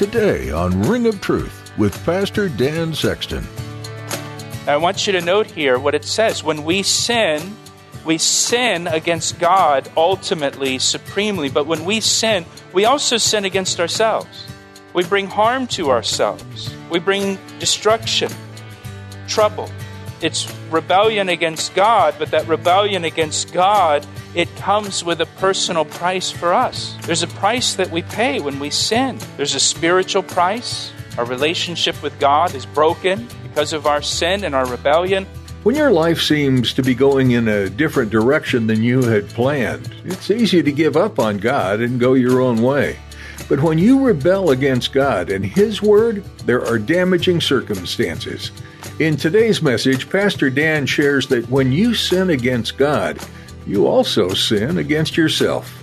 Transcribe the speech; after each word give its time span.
Today 0.00 0.50
on 0.50 0.80
Ring 0.84 1.06
of 1.06 1.20
Truth 1.20 1.72
with 1.76 2.06
Pastor 2.06 2.48
Dan 2.48 2.94
Sexton. 2.94 3.46
I 4.66 4.78
want 4.78 5.06
you 5.06 5.12
to 5.12 5.20
note 5.20 5.48
here 5.48 5.78
what 5.78 5.94
it 5.94 6.06
says. 6.06 6.42
When 6.42 6.64
we 6.64 6.82
sin, 6.82 7.54
we 8.06 8.16
sin 8.16 8.86
against 8.86 9.38
God 9.38 9.92
ultimately, 9.98 10.78
supremely, 10.78 11.50
but 11.50 11.66
when 11.66 11.84
we 11.84 12.00
sin, 12.00 12.46
we 12.72 12.86
also 12.86 13.18
sin 13.18 13.44
against 13.44 13.78
ourselves. 13.78 14.46
We 14.94 15.04
bring 15.04 15.26
harm 15.26 15.66
to 15.66 15.90
ourselves, 15.90 16.74
we 16.88 16.98
bring 16.98 17.38
destruction, 17.58 18.32
trouble. 19.28 19.70
It's 20.22 20.50
rebellion 20.70 21.28
against 21.28 21.74
God, 21.74 22.14
but 22.18 22.30
that 22.30 22.48
rebellion 22.48 23.04
against 23.04 23.52
God, 23.52 24.06
it 24.34 24.54
comes 24.56 25.02
with 25.02 25.20
a 25.20 25.26
personal 25.26 25.84
price 25.84 26.30
for 26.30 26.54
us. 26.54 26.96
There's 27.02 27.22
a 27.22 27.28
price 27.28 27.74
that 27.74 27.90
we 27.90 28.02
pay 28.02 28.40
when 28.40 28.60
we 28.60 28.70
sin. 28.70 29.18
There's 29.36 29.54
a 29.54 29.60
spiritual 29.60 30.22
price. 30.22 30.92
Our 31.18 31.24
relationship 31.24 32.00
with 32.02 32.18
God 32.20 32.54
is 32.54 32.64
broken 32.64 33.26
because 33.42 33.72
of 33.72 33.86
our 33.86 34.02
sin 34.02 34.44
and 34.44 34.54
our 34.54 34.66
rebellion. 34.66 35.26
When 35.64 35.74
your 35.74 35.90
life 35.90 36.22
seems 36.22 36.72
to 36.74 36.82
be 36.82 36.94
going 36.94 37.32
in 37.32 37.48
a 37.48 37.68
different 37.68 38.10
direction 38.10 38.66
than 38.66 38.82
you 38.82 39.02
had 39.02 39.28
planned, 39.28 39.94
it's 40.04 40.30
easy 40.30 40.62
to 40.62 40.72
give 40.72 40.96
up 40.96 41.18
on 41.18 41.36
God 41.38 41.80
and 41.80 42.00
go 42.00 42.14
your 42.14 42.40
own 42.40 42.62
way. 42.62 42.98
But 43.48 43.60
when 43.60 43.78
you 43.78 44.02
rebel 44.02 44.52
against 44.52 44.92
God 44.92 45.28
and 45.28 45.44
His 45.44 45.82
Word, 45.82 46.24
there 46.46 46.64
are 46.64 46.78
damaging 46.78 47.40
circumstances. 47.40 48.52
In 49.00 49.16
today's 49.16 49.60
message, 49.60 50.08
Pastor 50.08 50.50
Dan 50.50 50.86
shares 50.86 51.26
that 51.26 51.50
when 51.50 51.72
you 51.72 51.94
sin 51.94 52.30
against 52.30 52.78
God, 52.78 53.18
you 53.66 53.86
also 53.86 54.30
sin 54.30 54.78
against 54.78 55.16
yourself. 55.16 55.76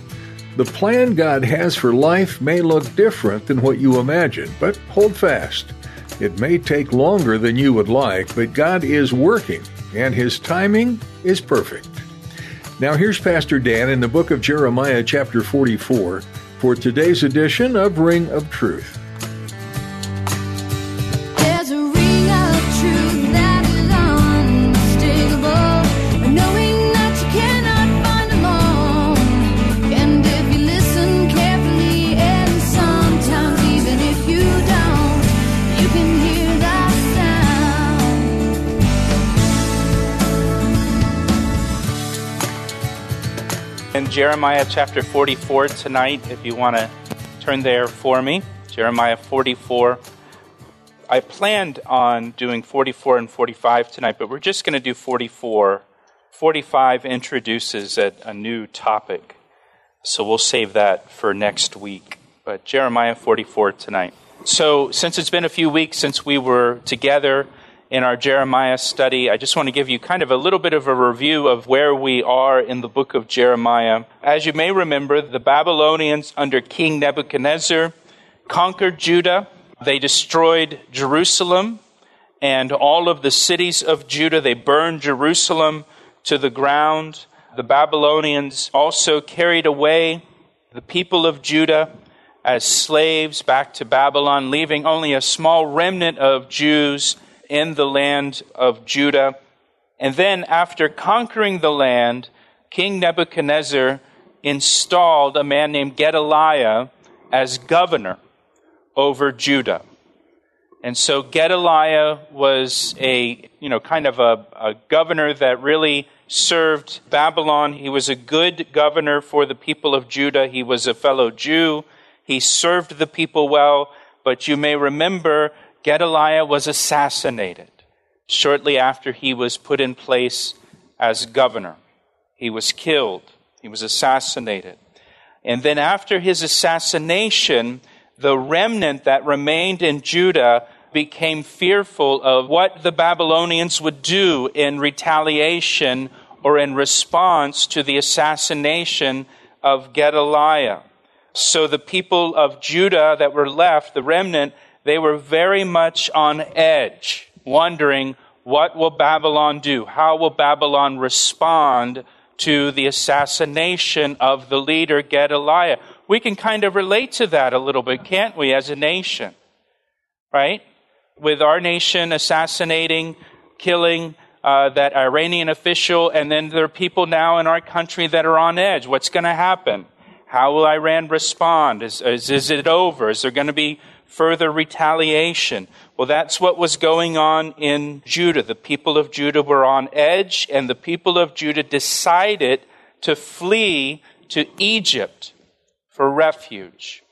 The 0.56 0.64
plan 0.64 1.14
God 1.14 1.44
has 1.44 1.76
for 1.76 1.94
life 1.94 2.40
may 2.40 2.60
look 2.60 2.94
different 2.96 3.46
than 3.46 3.62
what 3.62 3.78
you 3.78 4.00
imagine, 4.00 4.50
but 4.58 4.76
hold 4.88 5.16
fast. 5.16 5.72
It 6.20 6.40
may 6.40 6.58
take 6.58 6.92
longer 6.92 7.38
than 7.38 7.56
you 7.56 7.72
would 7.74 7.88
like, 7.88 8.34
but 8.34 8.52
God 8.52 8.82
is 8.82 9.12
working, 9.12 9.62
and 9.94 10.12
His 10.12 10.40
timing 10.40 11.00
is 11.22 11.40
perfect. 11.40 11.88
Now, 12.80 12.94
here's 12.94 13.20
Pastor 13.20 13.58
Dan 13.58 13.88
in 13.88 14.00
the 14.00 14.08
book 14.08 14.30
of 14.30 14.40
Jeremiah, 14.40 15.02
chapter 15.02 15.42
44, 15.42 16.22
for 16.58 16.74
today's 16.74 17.22
edition 17.22 17.76
of 17.76 17.98
Ring 17.98 18.28
of 18.30 18.50
Truth. 18.50 18.98
Jeremiah 44.18 44.66
chapter 44.68 45.00
44 45.00 45.68
tonight, 45.68 46.28
if 46.28 46.44
you 46.44 46.56
want 46.56 46.74
to 46.74 46.90
turn 47.38 47.62
there 47.62 47.86
for 47.86 48.20
me. 48.20 48.42
Jeremiah 48.68 49.16
44. 49.16 49.96
I 51.08 51.20
planned 51.20 51.78
on 51.86 52.32
doing 52.32 52.64
44 52.64 53.18
and 53.18 53.30
45 53.30 53.92
tonight, 53.92 54.16
but 54.18 54.28
we're 54.28 54.40
just 54.40 54.64
going 54.64 54.72
to 54.72 54.80
do 54.80 54.92
44. 54.92 55.82
45 56.32 57.04
introduces 57.04 57.96
a, 57.96 58.12
a 58.24 58.34
new 58.34 58.66
topic, 58.66 59.36
so 60.02 60.26
we'll 60.26 60.36
save 60.36 60.72
that 60.72 61.12
for 61.12 61.32
next 61.32 61.76
week. 61.76 62.18
But 62.44 62.64
Jeremiah 62.64 63.14
44 63.14 63.70
tonight. 63.70 64.14
So, 64.42 64.90
since 64.90 65.16
it's 65.18 65.30
been 65.30 65.44
a 65.44 65.48
few 65.48 65.70
weeks 65.70 65.96
since 65.96 66.26
we 66.26 66.38
were 66.38 66.80
together, 66.84 67.46
in 67.90 68.04
our 68.04 68.16
Jeremiah 68.16 68.76
study, 68.76 69.30
I 69.30 69.38
just 69.38 69.56
want 69.56 69.66
to 69.68 69.72
give 69.72 69.88
you 69.88 69.98
kind 69.98 70.22
of 70.22 70.30
a 70.30 70.36
little 70.36 70.58
bit 70.58 70.74
of 70.74 70.86
a 70.86 70.94
review 70.94 71.48
of 71.48 71.66
where 71.66 71.94
we 71.94 72.22
are 72.22 72.60
in 72.60 72.82
the 72.82 72.88
book 72.88 73.14
of 73.14 73.28
Jeremiah. 73.28 74.04
As 74.22 74.44
you 74.44 74.52
may 74.52 74.70
remember, 74.70 75.22
the 75.22 75.40
Babylonians 75.40 76.34
under 76.36 76.60
King 76.60 76.98
Nebuchadnezzar 76.98 77.94
conquered 78.46 78.98
Judah. 78.98 79.48
They 79.82 79.98
destroyed 79.98 80.80
Jerusalem 80.92 81.78
and 82.42 82.72
all 82.72 83.08
of 83.08 83.22
the 83.22 83.30
cities 83.30 83.82
of 83.82 84.06
Judah. 84.06 84.42
They 84.42 84.54
burned 84.54 85.00
Jerusalem 85.00 85.86
to 86.24 86.36
the 86.36 86.50
ground. 86.50 87.24
The 87.56 87.62
Babylonians 87.62 88.70
also 88.74 89.22
carried 89.22 89.64
away 89.64 90.22
the 90.74 90.82
people 90.82 91.24
of 91.24 91.40
Judah 91.40 91.90
as 92.44 92.64
slaves 92.64 93.40
back 93.40 93.72
to 93.74 93.86
Babylon, 93.86 94.50
leaving 94.50 94.84
only 94.84 95.14
a 95.14 95.22
small 95.22 95.64
remnant 95.64 96.18
of 96.18 96.50
Jews 96.50 97.16
in 97.48 97.74
the 97.74 97.86
land 97.86 98.42
of 98.54 98.84
Judah. 98.84 99.38
And 99.98 100.14
then, 100.14 100.44
after 100.44 100.88
conquering 100.88 101.58
the 101.58 101.72
land, 101.72 102.30
King 102.70 103.00
Nebuchadnezzar 103.00 104.00
installed 104.42 105.36
a 105.36 105.44
man 105.44 105.72
named 105.72 105.96
Gedaliah 105.96 106.90
as 107.32 107.58
governor 107.58 108.18
over 108.96 109.32
Judah. 109.32 109.82
And 110.82 110.96
so 110.96 111.22
Gedaliah 111.22 112.20
was 112.30 112.94
a, 112.98 113.48
you 113.58 113.68
know, 113.68 113.80
kind 113.80 114.06
of 114.06 114.20
a, 114.20 114.46
a, 114.52 114.74
governor 114.88 115.34
that 115.34 115.60
really 115.60 116.08
served 116.28 117.00
Babylon. 117.10 117.72
He 117.72 117.88
was 117.88 118.08
a 118.08 118.14
good 118.14 118.68
governor 118.72 119.20
for 119.20 119.44
the 119.44 119.56
people 119.56 119.94
of 119.94 120.08
Judah. 120.08 120.46
He 120.46 120.62
was 120.62 120.86
a 120.86 120.94
fellow 120.94 121.30
Jew. 121.30 121.84
He 122.22 122.38
served 122.38 122.98
the 122.98 123.08
people 123.08 123.48
well. 123.48 123.92
But 124.22 124.46
you 124.46 124.56
may 124.56 124.76
remember 124.76 125.52
Gedaliah 125.82 126.44
was 126.44 126.66
assassinated 126.66 127.70
shortly 128.26 128.78
after 128.78 129.12
he 129.12 129.32
was 129.34 129.56
put 129.56 129.80
in 129.80 129.94
place 129.94 130.54
as 130.98 131.26
governor. 131.26 131.76
He 132.34 132.50
was 132.50 132.72
killed, 132.72 133.22
he 133.62 133.68
was 133.68 133.82
assassinated. 133.82 134.78
And 135.44 135.62
then, 135.62 135.78
after 135.78 136.20
his 136.20 136.42
assassination, 136.42 137.80
the 138.18 138.36
remnant 138.36 139.04
that 139.04 139.24
remained 139.24 139.82
in 139.82 140.02
Judah 140.02 140.66
became 140.92 141.42
fearful 141.42 142.22
of 142.22 142.48
what 142.48 142.82
the 142.82 142.92
Babylonians 142.92 143.80
would 143.80 144.02
do 144.02 144.50
in 144.54 144.80
retaliation 144.80 146.10
or 146.42 146.58
in 146.58 146.74
response 146.74 147.66
to 147.68 147.82
the 147.82 147.96
assassination 147.96 149.26
of 149.62 149.92
Gedaliah. 149.92 150.82
So 151.34 151.66
the 151.66 151.78
people 151.78 152.34
of 152.34 152.60
Judah 152.60 153.16
that 153.18 153.32
were 153.32 153.48
left, 153.48 153.94
the 153.94 154.02
remnant, 154.02 154.54
they 154.88 154.98
were 154.98 155.18
very 155.18 155.64
much 155.64 156.10
on 156.14 156.40
edge, 156.40 157.28
wondering 157.44 158.16
what 158.44 158.74
will 158.74 158.88
Babylon 158.88 159.60
do? 159.60 159.84
How 159.84 160.16
will 160.16 160.30
Babylon 160.30 160.98
respond 160.98 162.04
to 162.38 162.70
the 162.70 162.86
assassination 162.86 164.16
of 164.20 164.48
the 164.48 164.58
leader 164.58 165.02
Gedaliah? 165.02 165.76
We 166.08 166.20
can 166.20 166.36
kind 166.36 166.64
of 166.64 166.74
relate 166.74 167.12
to 167.12 167.26
that 167.26 167.52
a 167.52 167.58
little 167.58 167.82
bit, 167.82 168.04
can't 168.04 168.34
we, 168.34 168.54
as 168.54 168.70
a 168.70 168.76
nation? 168.76 169.34
Right? 170.32 170.62
With 171.20 171.42
our 171.42 171.60
nation 171.60 172.10
assassinating, 172.10 173.16
killing 173.58 174.14
uh, 174.42 174.70
that 174.70 174.96
Iranian 174.96 175.50
official, 175.50 176.08
and 176.08 176.32
then 176.32 176.48
there 176.48 176.64
are 176.64 176.68
people 176.68 177.04
now 177.04 177.38
in 177.40 177.46
our 177.46 177.60
country 177.60 178.06
that 178.06 178.24
are 178.24 178.38
on 178.38 178.56
edge. 178.56 178.86
What's 178.86 179.10
going 179.10 179.24
to 179.24 179.34
happen? 179.34 179.84
How 180.24 180.54
will 180.54 180.66
Iran 180.66 181.08
respond? 181.08 181.82
Is, 181.82 182.00
is, 182.00 182.30
is 182.30 182.50
it 182.50 182.66
over? 182.66 183.10
Is 183.10 183.20
there 183.20 183.30
going 183.30 183.48
to 183.48 183.52
be 183.52 183.80
further 184.08 184.50
retaliation. 184.50 185.68
Well, 185.96 186.06
that's 186.06 186.40
what 186.40 186.58
was 186.58 186.76
going 186.76 187.16
on 187.16 187.52
in 187.52 188.02
Judah. 188.04 188.42
The 188.42 188.54
people 188.54 188.98
of 188.98 189.12
Judah 189.12 189.42
were 189.42 189.64
on 189.64 189.88
edge, 189.92 190.48
and 190.52 190.68
the 190.68 190.74
people 190.74 191.18
of 191.18 191.34
Judah 191.34 191.62
decided 191.62 192.60
to 193.02 193.14
flee 193.14 194.02
to 194.30 194.46
Egypt 194.58 195.34
for 195.88 196.10
refuge. 196.10 197.04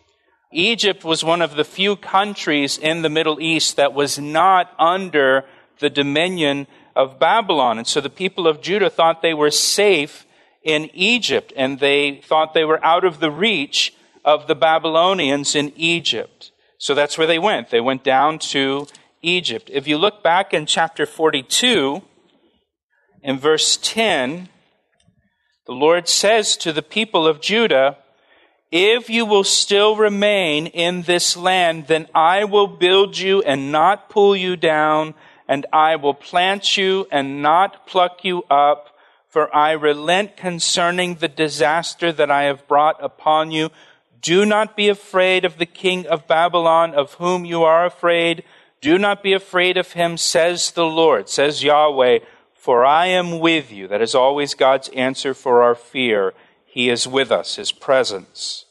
Egypt 0.52 1.04
was 1.04 1.22
one 1.22 1.42
of 1.42 1.54
the 1.54 1.64
few 1.64 1.96
countries 1.96 2.78
in 2.78 3.02
the 3.02 3.10
Middle 3.10 3.40
East 3.40 3.76
that 3.76 3.92
was 3.92 4.18
not 4.18 4.72
under 4.78 5.44
the 5.80 5.90
dominion 5.90 6.66
of 6.94 7.18
Babylon. 7.18 7.78
And 7.78 7.86
so 7.86 8.00
the 8.00 8.08
people 8.08 8.48
of 8.48 8.62
Judah 8.62 8.88
thought 8.88 9.22
they 9.22 9.34
were 9.34 9.50
safe 9.50 10.26
in 10.62 10.90
Egypt, 10.94 11.52
and 11.56 11.78
they 11.78 12.20
thought 12.24 12.54
they 12.54 12.64
were 12.64 12.84
out 12.84 13.04
of 13.04 13.20
the 13.20 13.30
reach 13.30 13.94
of 14.24 14.46
the 14.48 14.54
Babylonians 14.54 15.54
in 15.54 15.72
Egypt. 15.76 16.50
So 16.78 16.94
that's 16.94 17.16
where 17.16 17.26
they 17.26 17.38
went. 17.38 17.70
They 17.70 17.80
went 17.80 18.04
down 18.04 18.38
to 18.50 18.86
Egypt. 19.22 19.70
If 19.72 19.88
you 19.88 19.96
look 19.96 20.22
back 20.22 20.52
in 20.52 20.66
chapter 20.66 21.06
42, 21.06 22.02
in 23.22 23.38
verse 23.38 23.78
10, 23.82 24.48
the 25.66 25.72
Lord 25.72 26.08
says 26.08 26.56
to 26.58 26.72
the 26.72 26.82
people 26.82 27.26
of 27.26 27.40
Judah, 27.40 27.98
If 28.70 29.10
you 29.10 29.26
will 29.26 29.42
still 29.42 29.96
remain 29.96 30.68
in 30.68 31.02
this 31.02 31.36
land, 31.36 31.88
then 31.88 32.06
I 32.14 32.44
will 32.44 32.68
build 32.68 33.18
you 33.18 33.42
and 33.42 33.72
not 33.72 34.08
pull 34.08 34.36
you 34.36 34.54
down, 34.54 35.14
and 35.48 35.66
I 35.72 35.96
will 35.96 36.14
plant 36.14 36.76
you 36.76 37.08
and 37.10 37.42
not 37.42 37.86
pluck 37.86 38.24
you 38.24 38.44
up, 38.44 38.96
for 39.28 39.54
I 39.54 39.72
relent 39.72 40.36
concerning 40.36 41.16
the 41.16 41.28
disaster 41.28 42.12
that 42.12 42.30
I 42.30 42.44
have 42.44 42.68
brought 42.68 43.02
upon 43.02 43.50
you. 43.50 43.70
Do 44.26 44.44
not 44.44 44.76
be 44.76 44.88
afraid 44.88 45.44
of 45.44 45.56
the 45.56 45.66
king 45.66 46.04
of 46.08 46.26
Babylon, 46.26 46.94
of 46.96 47.14
whom 47.14 47.44
you 47.44 47.62
are 47.62 47.86
afraid. 47.86 48.42
Do 48.80 48.98
not 48.98 49.22
be 49.22 49.32
afraid 49.34 49.76
of 49.76 49.92
him, 49.92 50.16
says 50.16 50.72
the 50.72 50.84
Lord, 50.84 51.28
says 51.28 51.62
Yahweh, 51.62 52.18
for 52.52 52.84
I 52.84 53.06
am 53.06 53.38
with 53.38 53.70
you. 53.70 53.86
That 53.86 54.02
is 54.02 54.16
always 54.16 54.54
God's 54.54 54.88
answer 54.88 55.32
for 55.32 55.62
our 55.62 55.76
fear. 55.76 56.34
He 56.64 56.90
is 56.90 57.06
with 57.06 57.30
us, 57.30 57.54
his 57.54 57.70
presence. 57.70 58.64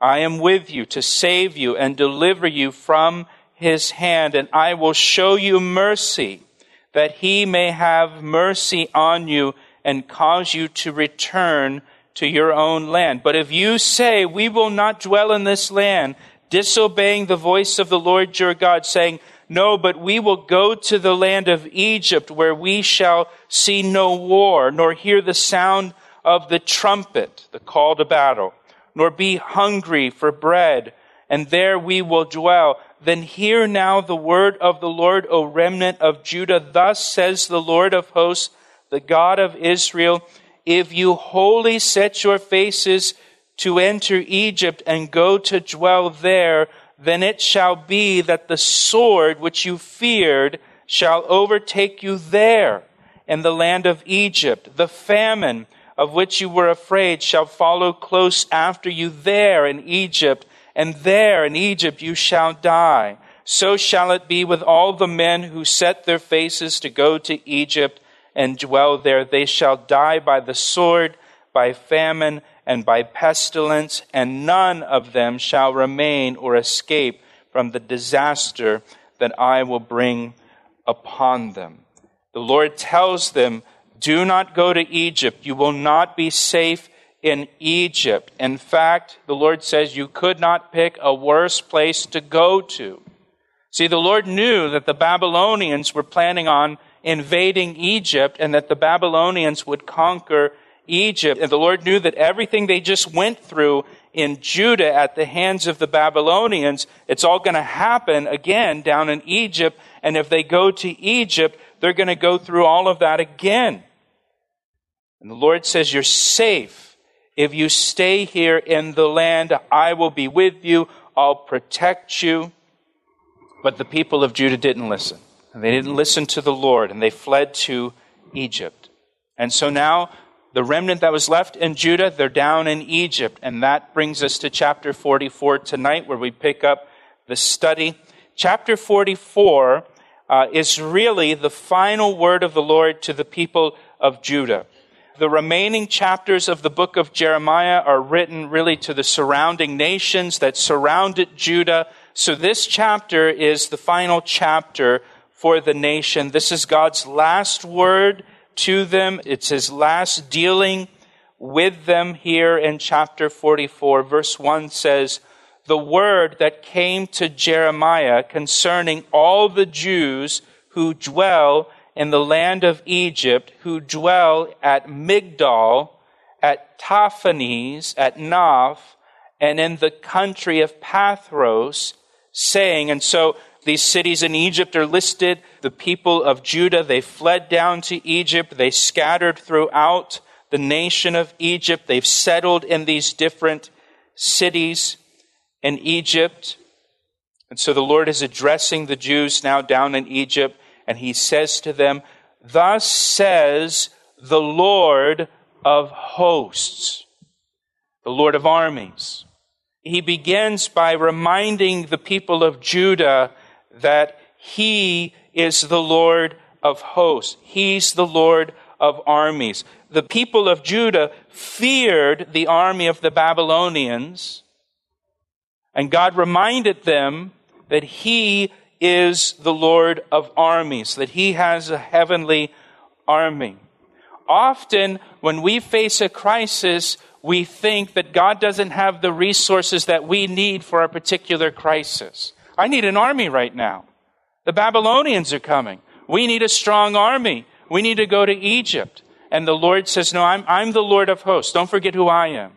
I 0.00 0.18
am 0.18 0.38
with 0.38 0.70
you 0.70 0.86
to 0.86 1.02
save 1.02 1.56
you 1.56 1.76
and 1.76 1.96
deliver 1.96 2.46
you 2.46 2.70
from 2.70 3.26
his 3.54 3.90
hand, 3.90 4.36
and 4.36 4.48
I 4.52 4.74
will 4.74 4.92
show 4.92 5.34
you 5.34 5.58
mercy, 5.58 6.44
that 6.92 7.16
he 7.16 7.44
may 7.44 7.72
have 7.72 8.22
mercy 8.22 8.88
on 8.94 9.26
you 9.26 9.56
and 9.84 10.06
cause 10.06 10.54
you 10.54 10.68
to 10.68 10.92
return 10.92 11.82
to 12.14 12.26
your 12.26 12.52
own 12.52 12.88
land. 12.88 13.22
But 13.22 13.36
if 13.36 13.50
you 13.50 13.78
say, 13.78 14.24
We 14.24 14.48
will 14.48 14.70
not 14.70 15.00
dwell 15.00 15.32
in 15.32 15.44
this 15.44 15.70
land, 15.70 16.16
disobeying 16.50 17.26
the 17.26 17.36
voice 17.36 17.78
of 17.78 17.88
the 17.88 17.98
Lord 17.98 18.38
your 18.38 18.54
God, 18.54 18.86
saying, 18.86 19.20
No, 19.48 19.76
but 19.76 19.98
we 19.98 20.20
will 20.20 20.44
go 20.44 20.74
to 20.74 20.98
the 20.98 21.16
land 21.16 21.48
of 21.48 21.66
Egypt, 21.72 22.30
where 22.30 22.54
we 22.54 22.82
shall 22.82 23.28
see 23.48 23.82
no 23.82 24.14
war, 24.14 24.70
nor 24.70 24.92
hear 24.92 25.20
the 25.20 25.34
sound 25.34 25.94
of 26.24 26.48
the 26.48 26.58
trumpet, 26.58 27.46
the 27.52 27.60
call 27.60 27.96
to 27.96 28.04
battle, 28.04 28.54
nor 28.94 29.10
be 29.10 29.36
hungry 29.36 30.10
for 30.10 30.32
bread, 30.32 30.94
and 31.28 31.50
there 31.50 31.78
we 31.78 32.00
will 32.00 32.24
dwell. 32.24 32.78
Then 33.02 33.22
hear 33.22 33.66
now 33.66 34.00
the 34.00 34.16
word 34.16 34.56
of 34.58 34.80
the 34.80 34.88
Lord, 34.88 35.26
O 35.28 35.44
remnant 35.44 36.00
of 36.00 36.22
Judah. 36.22 36.60
Thus 36.60 37.04
says 37.06 37.46
the 37.46 37.60
Lord 37.60 37.92
of 37.92 38.08
hosts, 38.10 38.54
the 38.90 39.00
God 39.00 39.38
of 39.38 39.56
Israel, 39.56 40.26
if 40.66 40.92
you 40.92 41.14
wholly 41.14 41.78
set 41.78 42.24
your 42.24 42.38
faces 42.38 43.14
to 43.58 43.78
enter 43.78 44.22
Egypt 44.26 44.82
and 44.86 45.10
go 45.10 45.38
to 45.38 45.60
dwell 45.60 46.10
there, 46.10 46.68
then 46.98 47.22
it 47.22 47.40
shall 47.40 47.76
be 47.76 48.20
that 48.20 48.48
the 48.48 48.56
sword 48.56 49.40
which 49.40 49.64
you 49.64 49.78
feared 49.78 50.58
shall 50.86 51.24
overtake 51.28 52.02
you 52.02 52.18
there 52.18 52.82
in 53.26 53.42
the 53.42 53.52
land 53.52 53.86
of 53.86 54.02
Egypt. 54.06 54.76
The 54.76 54.88
famine 54.88 55.66
of 55.96 56.12
which 56.12 56.40
you 56.40 56.48
were 56.48 56.68
afraid 56.68 57.22
shall 57.22 57.46
follow 57.46 57.92
close 57.92 58.46
after 58.50 58.90
you 58.90 59.08
there 59.08 59.66
in 59.66 59.80
Egypt, 59.86 60.44
and 60.74 60.94
there 60.94 61.44
in 61.44 61.54
Egypt 61.54 62.02
you 62.02 62.14
shall 62.14 62.52
die. 62.52 63.16
So 63.44 63.76
shall 63.76 64.10
it 64.10 64.26
be 64.26 64.44
with 64.44 64.62
all 64.62 64.94
the 64.94 65.06
men 65.06 65.44
who 65.44 65.64
set 65.64 66.04
their 66.04 66.18
faces 66.18 66.80
to 66.80 66.90
go 66.90 67.18
to 67.18 67.48
Egypt 67.48 68.00
and 68.34 68.58
dwell 68.58 68.98
there. 68.98 69.24
They 69.24 69.46
shall 69.46 69.76
die 69.76 70.18
by 70.18 70.40
the 70.40 70.54
sword, 70.54 71.16
by 71.52 71.72
famine, 71.72 72.42
and 72.66 72.84
by 72.84 73.02
pestilence, 73.02 74.02
and 74.12 74.46
none 74.46 74.82
of 74.82 75.12
them 75.12 75.38
shall 75.38 75.74
remain 75.74 76.36
or 76.36 76.56
escape 76.56 77.20
from 77.52 77.70
the 77.70 77.80
disaster 77.80 78.82
that 79.18 79.38
I 79.38 79.62
will 79.62 79.80
bring 79.80 80.34
upon 80.86 81.52
them. 81.52 81.80
The 82.32 82.40
Lord 82.40 82.76
tells 82.76 83.32
them, 83.32 83.62
Do 84.00 84.24
not 84.24 84.54
go 84.54 84.72
to 84.72 84.88
Egypt. 84.88 85.46
You 85.46 85.54
will 85.54 85.72
not 85.72 86.16
be 86.16 86.30
safe 86.30 86.88
in 87.22 87.48
Egypt. 87.58 88.32
In 88.38 88.58
fact, 88.58 89.18
the 89.26 89.34
Lord 89.34 89.62
says 89.62 89.96
you 89.96 90.08
could 90.08 90.38
not 90.38 90.72
pick 90.72 90.98
a 91.00 91.14
worse 91.14 91.60
place 91.60 92.04
to 92.06 92.20
go 92.20 92.60
to. 92.60 93.00
See, 93.70 93.86
the 93.86 93.96
Lord 93.96 94.26
knew 94.26 94.70
that 94.70 94.84
the 94.84 94.94
Babylonians 94.94 95.94
were 95.94 96.02
planning 96.02 96.48
on 96.48 96.76
invading 97.04 97.76
Egypt 97.76 98.38
and 98.40 98.54
that 98.54 98.68
the 98.68 98.74
Babylonians 98.74 99.66
would 99.66 99.86
conquer 99.86 100.52
Egypt. 100.86 101.40
And 101.40 101.50
the 101.50 101.58
Lord 101.58 101.84
knew 101.84 102.00
that 102.00 102.14
everything 102.14 102.66
they 102.66 102.80
just 102.80 103.12
went 103.12 103.38
through 103.38 103.84
in 104.12 104.40
Judah 104.40 104.92
at 104.92 105.14
the 105.14 105.24
hands 105.24 105.66
of 105.66 105.78
the 105.78 105.86
Babylonians, 105.86 106.86
it's 107.06 107.24
all 107.24 107.38
going 107.38 107.54
to 107.54 107.62
happen 107.62 108.26
again 108.26 108.82
down 108.82 109.08
in 109.08 109.22
Egypt. 109.26 109.78
And 110.02 110.16
if 110.16 110.28
they 110.28 110.42
go 110.42 110.70
to 110.70 111.00
Egypt, 111.00 111.58
they're 111.80 111.92
going 111.92 112.08
to 112.08 112.16
go 112.16 112.38
through 112.38 112.64
all 112.64 112.88
of 112.88 112.98
that 113.00 113.20
again. 113.20 113.82
And 115.20 115.30
the 115.30 115.34
Lord 115.34 115.64
says, 115.64 115.92
You're 115.92 116.02
safe. 116.02 116.96
If 117.36 117.52
you 117.52 117.68
stay 117.68 118.24
here 118.24 118.58
in 118.58 118.92
the 118.92 119.08
land, 119.08 119.52
I 119.70 119.94
will 119.94 120.10
be 120.10 120.28
with 120.28 120.64
you. 120.64 120.88
I'll 121.16 121.34
protect 121.34 122.22
you. 122.22 122.52
But 123.62 123.76
the 123.76 123.84
people 123.84 124.22
of 124.22 124.32
Judah 124.32 124.56
didn't 124.56 124.88
listen. 124.88 125.18
And 125.54 125.62
they 125.62 125.70
didn't 125.70 125.94
listen 125.94 126.26
to 126.26 126.40
the 126.40 126.52
Lord, 126.52 126.90
and 126.90 127.00
they 127.00 127.10
fled 127.10 127.54
to 127.54 127.94
Egypt. 128.34 128.90
And 129.38 129.52
so 129.52 129.70
now 129.70 130.10
the 130.52 130.64
remnant 130.64 131.00
that 131.00 131.12
was 131.12 131.28
left 131.28 131.56
in 131.56 131.74
Judah, 131.74 132.10
they're 132.10 132.28
down 132.28 132.66
in 132.66 132.82
Egypt. 132.82 133.38
And 133.42 133.62
that 133.62 133.94
brings 133.94 134.22
us 134.22 134.38
to 134.38 134.50
chapter 134.50 134.92
44 134.92 135.60
tonight, 135.60 136.06
where 136.06 136.18
we 136.18 136.30
pick 136.30 136.62
up 136.64 136.88
the 137.28 137.36
study. 137.36 137.98
Chapter 138.36 138.76
44 138.76 139.84
uh, 140.28 140.46
is 140.52 140.80
really 140.80 141.34
the 141.34 141.50
final 141.50 142.16
word 142.16 142.42
of 142.42 142.52
the 142.52 142.62
Lord 142.62 143.00
to 143.02 143.12
the 143.12 143.24
people 143.24 143.76
of 144.00 144.22
Judah. 144.22 144.66
The 145.18 145.30
remaining 145.30 145.86
chapters 145.86 146.48
of 146.48 146.62
the 146.62 146.70
book 146.70 146.96
of 146.96 147.12
Jeremiah 147.12 147.80
are 147.80 148.02
written 148.02 148.50
really 148.50 148.76
to 148.78 148.92
the 148.92 149.04
surrounding 149.04 149.76
nations 149.76 150.40
that 150.40 150.56
surrounded 150.56 151.36
Judah. 151.36 151.86
So 152.14 152.34
this 152.34 152.66
chapter 152.66 153.28
is 153.28 153.68
the 153.68 153.76
final 153.76 154.20
chapter 154.20 155.02
for 155.34 155.60
the 155.60 155.74
nation. 155.74 156.30
This 156.30 156.50
is 156.50 156.64
God's 156.64 157.06
last 157.06 157.64
word 157.64 158.24
to 158.54 158.84
them. 158.84 159.20
It's 159.26 159.48
his 159.48 159.70
last 159.70 160.30
dealing 160.30 160.88
with 161.38 161.84
them 161.84 162.14
here 162.14 162.56
in 162.56 162.78
chapter 162.78 163.28
44. 163.28 164.04
Verse 164.04 164.38
1 164.38 164.70
says, 164.70 165.20
The 165.66 165.76
word 165.76 166.36
that 166.38 166.62
came 166.62 167.08
to 167.08 167.28
Jeremiah 167.28 168.22
concerning 168.22 169.04
all 169.12 169.48
the 169.48 169.66
Jews 169.66 170.40
who 170.68 170.94
dwell 170.94 171.68
in 171.96 172.10
the 172.10 172.24
land 172.24 172.64
of 172.64 172.82
Egypt, 172.86 173.52
who 173.62 173.80
dwell 173.80 174.52
at 174.62 174.86
Migdol, 174.86 175.90
at 176.42 176.78
Tahpanhes, 176.78 177.94
at 177.96 178.16
Noph, 178.16 178.78
and 179.40 179.58
in 179.58 179.76
the 179.76 179.90
country 179.90 180.60
of 180.60 180.80
Pathros, 180.80 181.94
saying, 182.32 182.90
and 182.90 183.02
so 183.02 183.36
these 183.64 183.82
cities 183.82 184.22
in 184.22 184.34
Egypt 184.34 184.76
are 184.76 184.86
listed. 184.86 185.42
The 185.60 185.70
people 185.70 186.22
of 186.22 186.42
Judah, 186.42 186.82
they 186.82 187.00
fled 187.00 187.48
down 187.48 187.80
to 187.82 188.06
Egypt. 188.06 188.56
They 188.56 188.70
scattered 188.70 189.38
throughout 189.38 190.20
the 190.50 190.58
nation 190.58 191.16
of 191.16 191.34
Egypt. 191.38 191.86
They've 191.86 192.06
settled 192.06 192.64
in 192.64 192.84
these 192.84 193.12
different 193.12 193.70
cities 194.14 194.96
in 195.62 195.78
Egypt. 195.78 196.56
And 197.50 197.58
so 197.58 197.72
the 197.72 197.82
Lord 197.82 198.08
is 198.08 198.22
addressing 198.22 198.86
the 198.86 198.96
Jews 198.96 199.44
now 199.44 199.62
down 199.62 199.94
in 199.94 200.06
Egypt, 200.06 200.58
and 200.86 200.98
he 200.98 201.12
says 201.12 201.60
to 201.62 201.72
them, 201.72 202.02
Thus 202.42 202.84
says 202.84 203.90
the 204.20 204.40
Lord 204.40 205.28
of 205.64 205.90
hosts, 205.90 207.04
the 208.04 208.10
Lord 208.10 208.34
of 208.34 208.46
armies. 208.46 209.24
He 209.82 210.00
begins 210.00 210.68
by 210.68 210.92
reminding 210.92 211.86
the 211.86 211.98
people 211.98 212.42
of 212.42 212.60
Judah 212.60 213.30
that 213.80 214.18
he 214.36 215.14
is 215.32 215.62
the 215.62 215.82
Lord 215.82 216.36
of 216.62 216.80
hosts. 216.80 217.36
He's 217.42 217.92
the 217.92 218.06
Lord 218.06 218.52
of 218.80 219.00
armies. 219.06 219.64
The 219.90 220.02
people 220.02 220.48
of 220.48 220.62
Judah 220.62 221.10
feared 221.28 222.28
the 222.32 222.46
army 222.46 222.86
of 222.86 223.00
the 223.00 223.10
Babylonians, 223.10 224.42
and 225.74 225.90
God 225.90 226.16
reminded 226.16 226.82
them 226.82 227.32
that 227.68 227.84
he 227.84 228.52
is 228.80 229.32
the 229.34 229.52
Lord 229.52 230.02
of 230.12 230.30
armies, 230.36 230.94
that 230.96 231.10
he 231.10 231.32
has 231.34 231.70
a 231.70 231.78
heavenly 231.78 232.52
army. 233.08 233.56
Often, 234.28 235.00
when 235.20 235.42
we 235.42 235.60
face 235.60 236.00
a 236.00 236.08
crisis, 236.08 236.96
we 237.22 237.44
think 237.44 237.94
that 237.94 238.12
God 238.12 238.40
doesn't 238.40 238.70
have 238.70 239.00
the 239.00 239.12
resources 239.12 239.86
that 239.86 240.06
we 240.06 240.26
need 240.26 240.64
for 240.64 240.82
a 240.82 240.88
particular 240.88 241.50
crisis. 241.50 242.32
I 242.56 242.68
need 242.68 242.84
an 242.84 242.96
army 242.96 243.28
right 243.28 243.54
now. 243.54 243.84
The 244.44 244.52
Babylonians 244.52 245.32
are 245.32 245.40
coming. 245.40 245.80
We 246.08 246.26
need 246.26 246.42
a 246.42 246.48
strong 246.48 246.96
army. 246.96 247.46
We 247.70 247.82
need 247.82 247.96
to 247.96 248.06
go 248.06 248.26
to 248.26 248.32
Egypt. 248.32 249.02
And 249.30 249.48
the 249.48 249.56
Lord 249.56 249.88
says, 249.88 250.12
No, 250.12 250.22
I'm, 250.22 250.44
I'm 250.46 250.72
the 250.72 250.82
Lord 250.82 251.08
of 251.08 251.22
hosts. 251.22 251.52
Don't 251.52 251.70
forget 251.70 251.94
who 251.94 252.08
I 252.08 252.28
am. 252.28 252.52